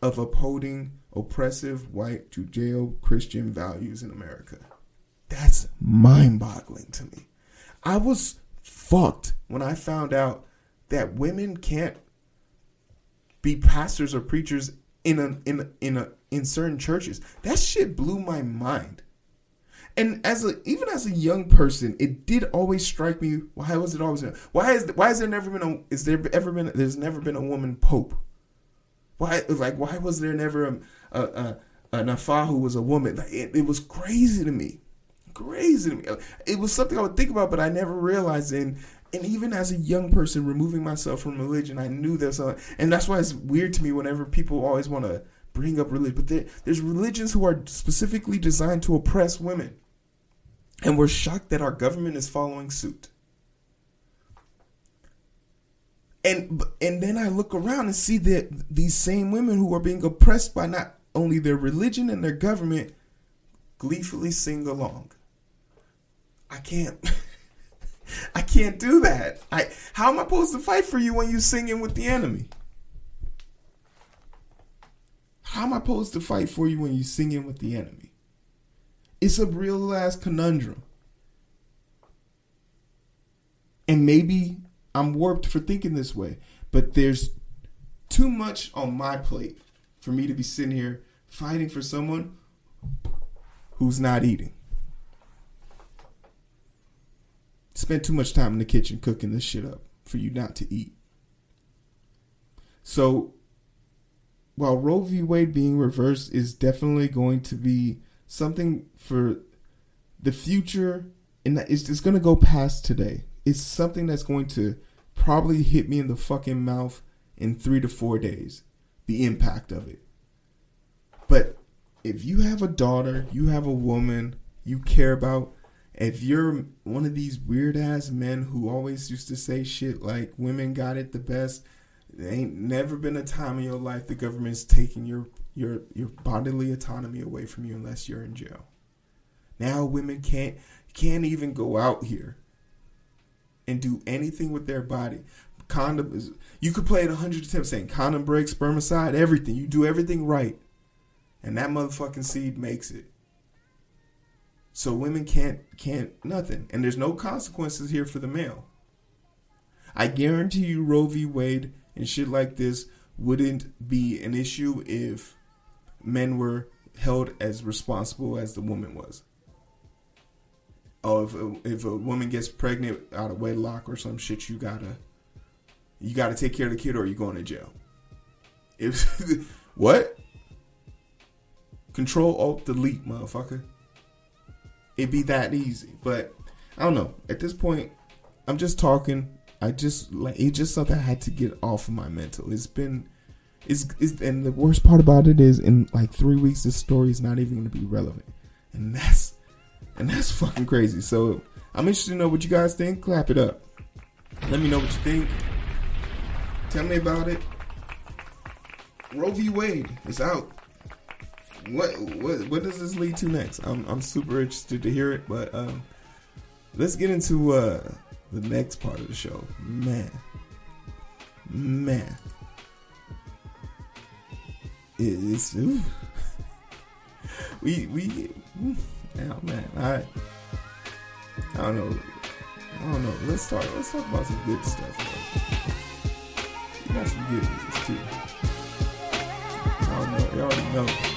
of 0.00 0.18
upholding 0.18 0.92
oppressive 1.12 1.92
white 1.92 2.30
Judeo 2.30 3.00
Christian 3.00 3.52
values 3.52 4.04
in 4.04 4.12
America. 4.12 4.58
That's 5.28 5.68
mind 5.80 6.38
boggling 6.38 6.90
to 6.92 7.04
me. 7.06 7.26
I 7.82 7.96
was 7.96 8.38
fucked 8.62 9.34
when 9.48 9.62
I 9.62 9.74
found 9.74 10.12
out 10.12 10.46
that 10.90 11.14
women 11.14 11.56
can't 11.56 11.96
be 13.42 13.56
pastors 13.56 14.14
or 14.14 14.20
preachers 14.20 14.72
in 15.04 15.18
a 15.18 15.38
in 15.48 15.60
a, 15.60 15.68
in 15.80 15.96
a 15.96 16.08
in 16.30 16.44
certain 16.44 16.78
churches. 16.78 17.20
That 17.42 17.58
shit 17.58 17.96
blew 17.96 18.18
my 18.18 18.42
mind. 18.42 19.02
And 19.96 20.24
as 20.24 20.44
a 20.44 20.62
even 20.68 20.88
as 20.88 21.06
a 21.06 21.10
young 21.10 21.48
person, 21.48 21.96
it 21.98 22.24
did 22.24 22.44
always 22.44 22.86
strike 22.86 23.20
me. 23.20 23.40
Why 23.54 23.76
was 23.76 23.94
it 23.94 24.00
always? 24.00 24.22
Why 24.52 24.72
is 24.72 24.86
why 24.94 25.08
has 25.08 25.18
there 25.18 25.28
never 25.28 25.50
been 25.50 25.62
a? 25.62 25.92
Is 25.92 26.04
there 26.04 26.22
ever 26.32 26.52
been? 26.52 26.70
There's 26.74 26.96
never 26.96 27.20
been 27.20 27.36
a 27.36 27.42
woman 27.42 27.76
pope. 27.76 28.14
Why 29.16 29.42
like 29.48 29.76
why 29.76 29.98
was 29.98 30.20
there 30.20 30.34
never 30.34 30.66
a 30.66 30.78
a, 31.10 31.56
a, 31.92 32.04
a 32.04 32.46
who 32.46 32.58
was 32.58 32.76
a 32.76 32.82
woman? 32.82 33.16
Like, 33.16 33.32
it, 33.32 33.56
it 33.56 33.66
was 33.66 33.80
crazy 33.80 34.44
to 34.44 34.52
me, 34.52 34.78
crazy 35.34 35.90
to 35.90 35.96
me. 35.96 36.04
It 36.46 36.60
was 36.60 36.72
something 36.72 36.96
I 36.96 37.02
would 37.02 37.16
think 37.16 37.30
about, 37.30 37.50
but 37.50 37.58
I 37.58 37.68
never 37.68 37.94
realized. 37.94 38.52
And 38.52 38.76
and 39.12 39.24
even 39.24 39.52
as 39.52 39.72
a 39.72 39.76
young 39.76 40.10
person, 40.10 40.44
removing 40.44 40.84
myself 40.84 41.20
from 41.20 41.38
religion, 41.38 41.78
I 41.78 41.88
knew 41.88 42.16
there's 42.16 42.40
a, 42.40 42.56
and 42.78 42.92
that's 42.92 43.08
why 43.08 43.18
it's 43.18 43.34
weird 43.34 43.72
to 43.74 43.82
me 43.82 43.92
whenever 43.92 44.24
people 44.24 44.64
always 44.64 44.88
want 44.88 45.04
to 45.04 45.22
bring 45.52 45.80
up 45.80 45.90
religion. 45.90 46.16
But 46.16 46.28
there, 46.28 46.44
there's 46.64 46.80
religions 46.80 47.32
who 47.32 47.44
are 47.44 47.62
specifically 47.66 48.38
designed 48.38 48.82
to 48.84 48.94
oppress 48.94 49.40
women, 49.40 49.76
and 50.82 50.98
we're 50.98 51.08
shocked 51.08 51.50
that 51.50 51.62
our 51.62 51.72
government 51.72 52.16
is 52.16 52.28
following 52.28 52.70
suit. 52.70 53.08
And 56.24 56.62
and 56.80 57.02
then 57.02 57.16
I 57.16 57.28
look 57.28 57.54
around 57.54 57.86
and 57.86 57.96
see 57.96 58.18
that 58.18 58.74
these 58.74 58.94
same 58.94 59.30
women 59.30 59.56
who 59.56 59.72
are 59.72 59.80
being 59.80 60.04
oppressed 60.04 60.54
by 60.54 60.66
not 60.66 60.96
only 61.14 61.38
their 61.38 61.56
religion 61.56 62.10
and 62.10 62.22
their 62.22 62.32
government 62.32 62.92
gleefully 63.78 64.30
sing 64.30 64.66
along. 64.66 65.12
I 66.50 66.58
can't. 66.58 66.98
I 68.34 68.42
can't 68.42 68.78
do 68.78 69.00
that. 69.00 69.42
I 69.50 69.68
how 69.92 70.10
am 70.10 70.18
I 70.18 70.24
supposed 70.24 70.52
to 70.52 70.58
fight 70.58 70.84
for 70.84 70.98
you 70.98 71.14
when 71.14 71.30
you 71.30 71.40
singing 71.40 71.80
with 71.80 71.94
the 71.94 72.06
enemy? 72.06 72.46
How 75.42 75.62
am 75.62 75.72
I 75.72 75.78
supposed 75.78 76.12
to 76.12 76.20
fight 76.20 76.50
for 76.50 76.68
you 76.68 76.80
when 76.80 76.94
you 76.94 77.02
singing 77.02 77.46
with 77.46 77.58
the 77.58 77.76
enemy? 77.76 78.12
It's 79.20 79.38
a 79.38 79.46
real 79.46 79.94
ass 79.94 80.14
conundrum. 80.14 80.82
And 83.88 84.04
maybe 84.04 84.58
I'm 84.94 85.14
warped 85.14 85.46
for 85.46 85.58
thinking 85.58 85.94
this 85.94 86.14
way, 86.14 86.38
but 86.70 86.94
there's 86.94 87.30
too 88.08 88.28
much 88.28 88.70
on 88.74 88.96
my 88.96 89.16
plate 89.16 89.58
for 90.00 90.12
me 90.12 90.26
to 90.26 90.34
be 90.34 90.42
sitting 90.42 90.76
here 90.76 91.02
fighting 91.28 91.68
for 91.68 91.82
someone 91.82 92.36
who's 93.72 93.98
not 93.98 94.24
eating. 94.24 94.52
Spend 97.78 98.02
too 98.02 98.12
much 98.12 98.32
time 98.32 98.54
in 98.54 98.58
the 98.58 98.64
kitchen 98.64 98.98
cooking 98.98 99.30
this 99.30 99.44
shit 99.44 99.64
up 99.64 99.82
for 100.04 100.16
you 100.16 100.30
not 100.30 100.56
to 100.56 100.66
eat. 100.74 100.94
So, 102.82 103.34
while 104.56 104.76
Roe 104.76 105.02
v. 105.02 105.22
Wade 105.22 105.54
being 105.54 105.78
reversed 105.78 106.34
is 106.34 106.54
definitely 106.54 107.06
going 107.06 107.40
to 107.42 107.54
be 107.54 108.00
something 108.26 108.86
for 108.96 109.42
the 110.20 110.32
future, 110.32 111.06
and 111.46 111.56
it's, 111.68 111.88
it's 111.88 112.00
going 112.00 112.14
to 112.14 112.20
go 112.20 112.34
past 112.34 112.84
today. 112.84 113.26
It's 113.44 113.60
something 113.60 114.08
that's 114.08 114.24
going 114.24 114.48
to 114.48 114.74
probably 115.14 115.62
hit 115.62 115.88
me 115.88 116.00
in 116.00 116.08
the 116.08 116.16
fucking 116.16 116.64
mouth 116.64 117.00
in 117.36 117.54
three 117.54 117.80
to 117.80 117.88
four 117.88 118.18
days. 118.18 118.64
The 119.06 119.24
impact 119.24 119.70
of 119.70 119.86
it. 119.86 120.00
But 121.28 121.56
if 122.02 122.24
you 122.24 122.40
have 122.40 122.60
a 122.60 122.66
daughter, 122.66 123.26
you 123.30 123.46
have 123.46 123.66
a 123.68 123.72
woman 123.72 124.34
you 124.64 124.80
care 124.80 125.12
about, 125.12 125.52
if 125.98 126.22
you're 126.22 126.64
one 126.84 127.04
of 127.04 127.16
these 127.16 127.40
weird 127.40 127.76
ass 127.76 128.10
men 128.10 128.44
who 128.44 128.68
always 128.70 129.10
used 129.10 129.26
to 129.28 129.36
say 129.36 129.64
shit 129.64 130.00
like 130.00 130.32
women 130.38 130.72
got 130.72 130.96
it 130.96 131.10
the 131.10 131.18
best, 131.18 131.66
there 132.12 132.32
ain't 132.32 132.54
never 132.54 132.96
been 132.96 133.16
a 133.16 133.24
time 133.24 133.58
in 133.58 133.64
your 133.64 133.78
life 133.78 134.06
the 134.06 134.14
government's 134.14 134.64
taking 134.64 135.06
your 135.06 135.26
your 135.54 135.82
your 135.94 136.08
bodily 136.08 136.70
autonomy 136.70 137.20
away 137.20 137.46
from 137.46 137.64
you 137.64 137.74
unless 137.74 138.08
you're 138.08 138.22
in 138.22 138.34
jail. 138.34 138.64
Now 139.58 139.84
women 139.84 140.20
can't 140.20 140.56
can't 140.94 141.24
even 141.24 141.52
go 141.52 141.76
out 141.76 142.04
here 142.04 142.36
and 143.66 143.82
do 143.82 144.00
anything 144.06 144.52
with 144.52 144.68
their 144.68 144.82
body. 144.82 145.22
condom 145.66 146.14
is. 146.14 146.30
You 146.60 146.72
could 146.72 146.86
play 146.86 147.02
it 147.02 147.08
110 147.08 147.42
percent. 147.42 147.66
Saying 147.66 147.88
condom 147.88 148.24
break, 148.24 148.46
spermicide, 148.46 149.14
everything. 149.14 149.56
You 149.56 149.66
do 149.66 149.84
everything 149.84 150.26
right, 150.26 150.56
and 151.42 151.58
that 151.58 151.70
motherfucking 151.70 152.24
seed 152.24 152.56
makes 152.56 152.92
it. 152.92 153.06
So 154.78 154.94
women 154.94 155.24
can't 155.24 155.58
can't 155.76 156.12
nothing, 156.24 156.68
and 156.70 156.84
there's 156.84 156.96
no 156.96 157.12
consequences 157.12 157.90
here 157.90 158.04
for 158.04 158.20
the 158.20 158.28
male. 158.28 158.64
I 159.96 160.06
guarantee 160.06 160.66
you, 160.66 160.84
Roe 160.84 161.06
v. 161.06 161.26
Wade 161.26 161.72
and 161.96 162.08
shit 162.08 162.28
like 162.28 162.54
this 162.54 162.86
wouldn't 163.18 163.88
be 163.88 164.22
an 164.22 164.34
issue 164.34 164.84
if 164.86 165.34
men 166.04 166.38
were 166.38 166.68
held 166.96 167.32
as 167.40 167.64
responsible 167.64 168.38
as 168.38 168.54
the 168.54 168.60
woman 168.60 168.94
was. 168.94 169.24
Oh, 171.02 171.24
if 171.24 171.34
a, 171.34 171.56
if 171.64 171.84
a 171.84 171.96
woman 171.96 172.28
gets 172.28 172.46
pregnant 172.46 173.00
out 173.12 173.32
of 173.32 173.40
wedlock 173.40 173.88
or 173.88 173.96
some 173.96 174.16
shit, 174.16 174.48
you 174.48 174.58
gotta 174.58 174.96
you 176.00 176.14
gotta 176.14 176.36
take 176.36 176.56
care 176.56 176.66
of 176.66 176.72
the 176.72 176.78
kid 176.78 176.94
or 176.94 177.04
you 177.04 177.16
going 177.16 177.34
to 177.34 177.42
jail. 177.42 177.72
If 178.78 179.50
what? 179.74 180.16
Control 181.94 182.36
Alt 182.36 182.64
Delete, 182.64 183.04
motherfucker. 183.04 183.64
It'd 184.98 185.12
be 185.12 185.22
that 185.22 185.54
easy, 185.54 185.90
but 186.02 186.34
I 186.76 186.82
don't 186.82 186.94
know. 186.94 187.14
At 187.28 187.38
this 187.38 187.52
point, 187.52 187.92
I'm 188.48 188.58
just 188.58 188.78
talking. 188.78 189.38
I 189.62 189.70
just 189.70 190.12
like 190.12 190.38
it's 190.38 190.58
just 190.58 190.74
something 190.74 190.96
I 190.96 191.00
had 191.00 191.20
to 191.22 191.30
get 191.30 191.56
off 191.62 191.86
of 191.86 191.94
my 191.94 192.08
mental. 192.08 192.52
It's 192.52 192.66
been, 192.66 193.08
it's, 193.66 193.86
it's 194.00 194.20
and 194.20 194.44
the 194.44 194.52
worst 194.52 194.82
part 194.84 195.00
about 195.00 195.28
it 195.28 195.40
is 195.40 195.60
in 195.60 195.88
like 195.94 196.12
three 196.12 196.36
weeks 196.36 196.64
this 196.64 196.76
story 196.76 197.10
is 197.10 197.20
not 197.20 197.38
even 197.38 197.62
to 197.62 197.70
be 197.70 197.86
relevant, 197.86 198.24
and 198.72 198.94
that's 198.94 199.34
and 199.96 200.10
that's 200.10 200.32
fucking 200.32 200.66
crazy. 200.66 201.00
So 201.00 201.42
I'm 201.74 201.86
interested 201.86 202.12
to 202.12 202.16
know 202.16 202.28
what 202.28 202.42
you 202.42 202.50
guys 202.50 202.74
think. 202.74 203.00
Clap 203.00 203.30
it 203.30 203.38
up. 203.38 203.62
Let 204.50 204.60
me 204.60 204.68
know 204.68 204.80
what 204.80 204.88
you 204.88 205.00
think. 205.00 205.28
Tell 206.70 206.84
me 206.84 206.96
about 206.96 207.28
it. 207.28 207.40
Roe 209.14 209.30
v. 209.30 209.48
Wade 209.48 209.96
is 210.06 210.20
out. 210.20 210.57
What 211.70 211.98
what 211.98 212.48
what 212.48 212.62
does 212.62 212.78
this 212.78 212.96
lead 212.96 213.16
to 213.18 213.28
next? 213.28 213.60
I'm 213.60 213.84
I'm 213.88 214.00
super 214.00 214.40
interested 214.40 214.82
to 214.82 214.90
hear 214.90 215.12
it, 215.12 215.28
but 215.28 215.54
um, 215.54 215.82
let's 216.76 216.96
get 216.96 217.10
into 217.10 217.52
uh, 217.52 217.82
the 218.32 218.48
next 218.48 218.76
part 218.76 218.98
of 219.00 219.08
the 219.08 219.14
show. 219.14 219.44
Man, 219.60 220.10
man, 221.50 222.16
it, 224.98 225.02
it's 225.02 225.54
ooh. 225.56 225.80
we 227.62 227.86
we 227.86 228.30
now 229.14 229.38
man 229.42 229.68
I 229.76 229.96
I 231.54 231.62
don't 231.62 231.76
know 231.76 231.98
I 232.80 232.92
don't 232.92 233.02
know. 233.02 233.14
Let's 233.26 233.48
talk 233.50 233.64
let's 233.74 233.90
talk 233.90 234.08
about 234.08 234.26
some 234.26 234.40
good 234.46 234.64
stuff. 234.64 234.96
We 236.88 236.94
got 236.94 237.08
some 237.08 237.24
good 237.24 237.42
news 237.42 237.86
too. 237.86 237.98
I 239.80 239.98
don't 239.98 240.12
know. 240.12 240.36
You 240.36 240.42
already 240.42 240.72
know. 240.72 241.07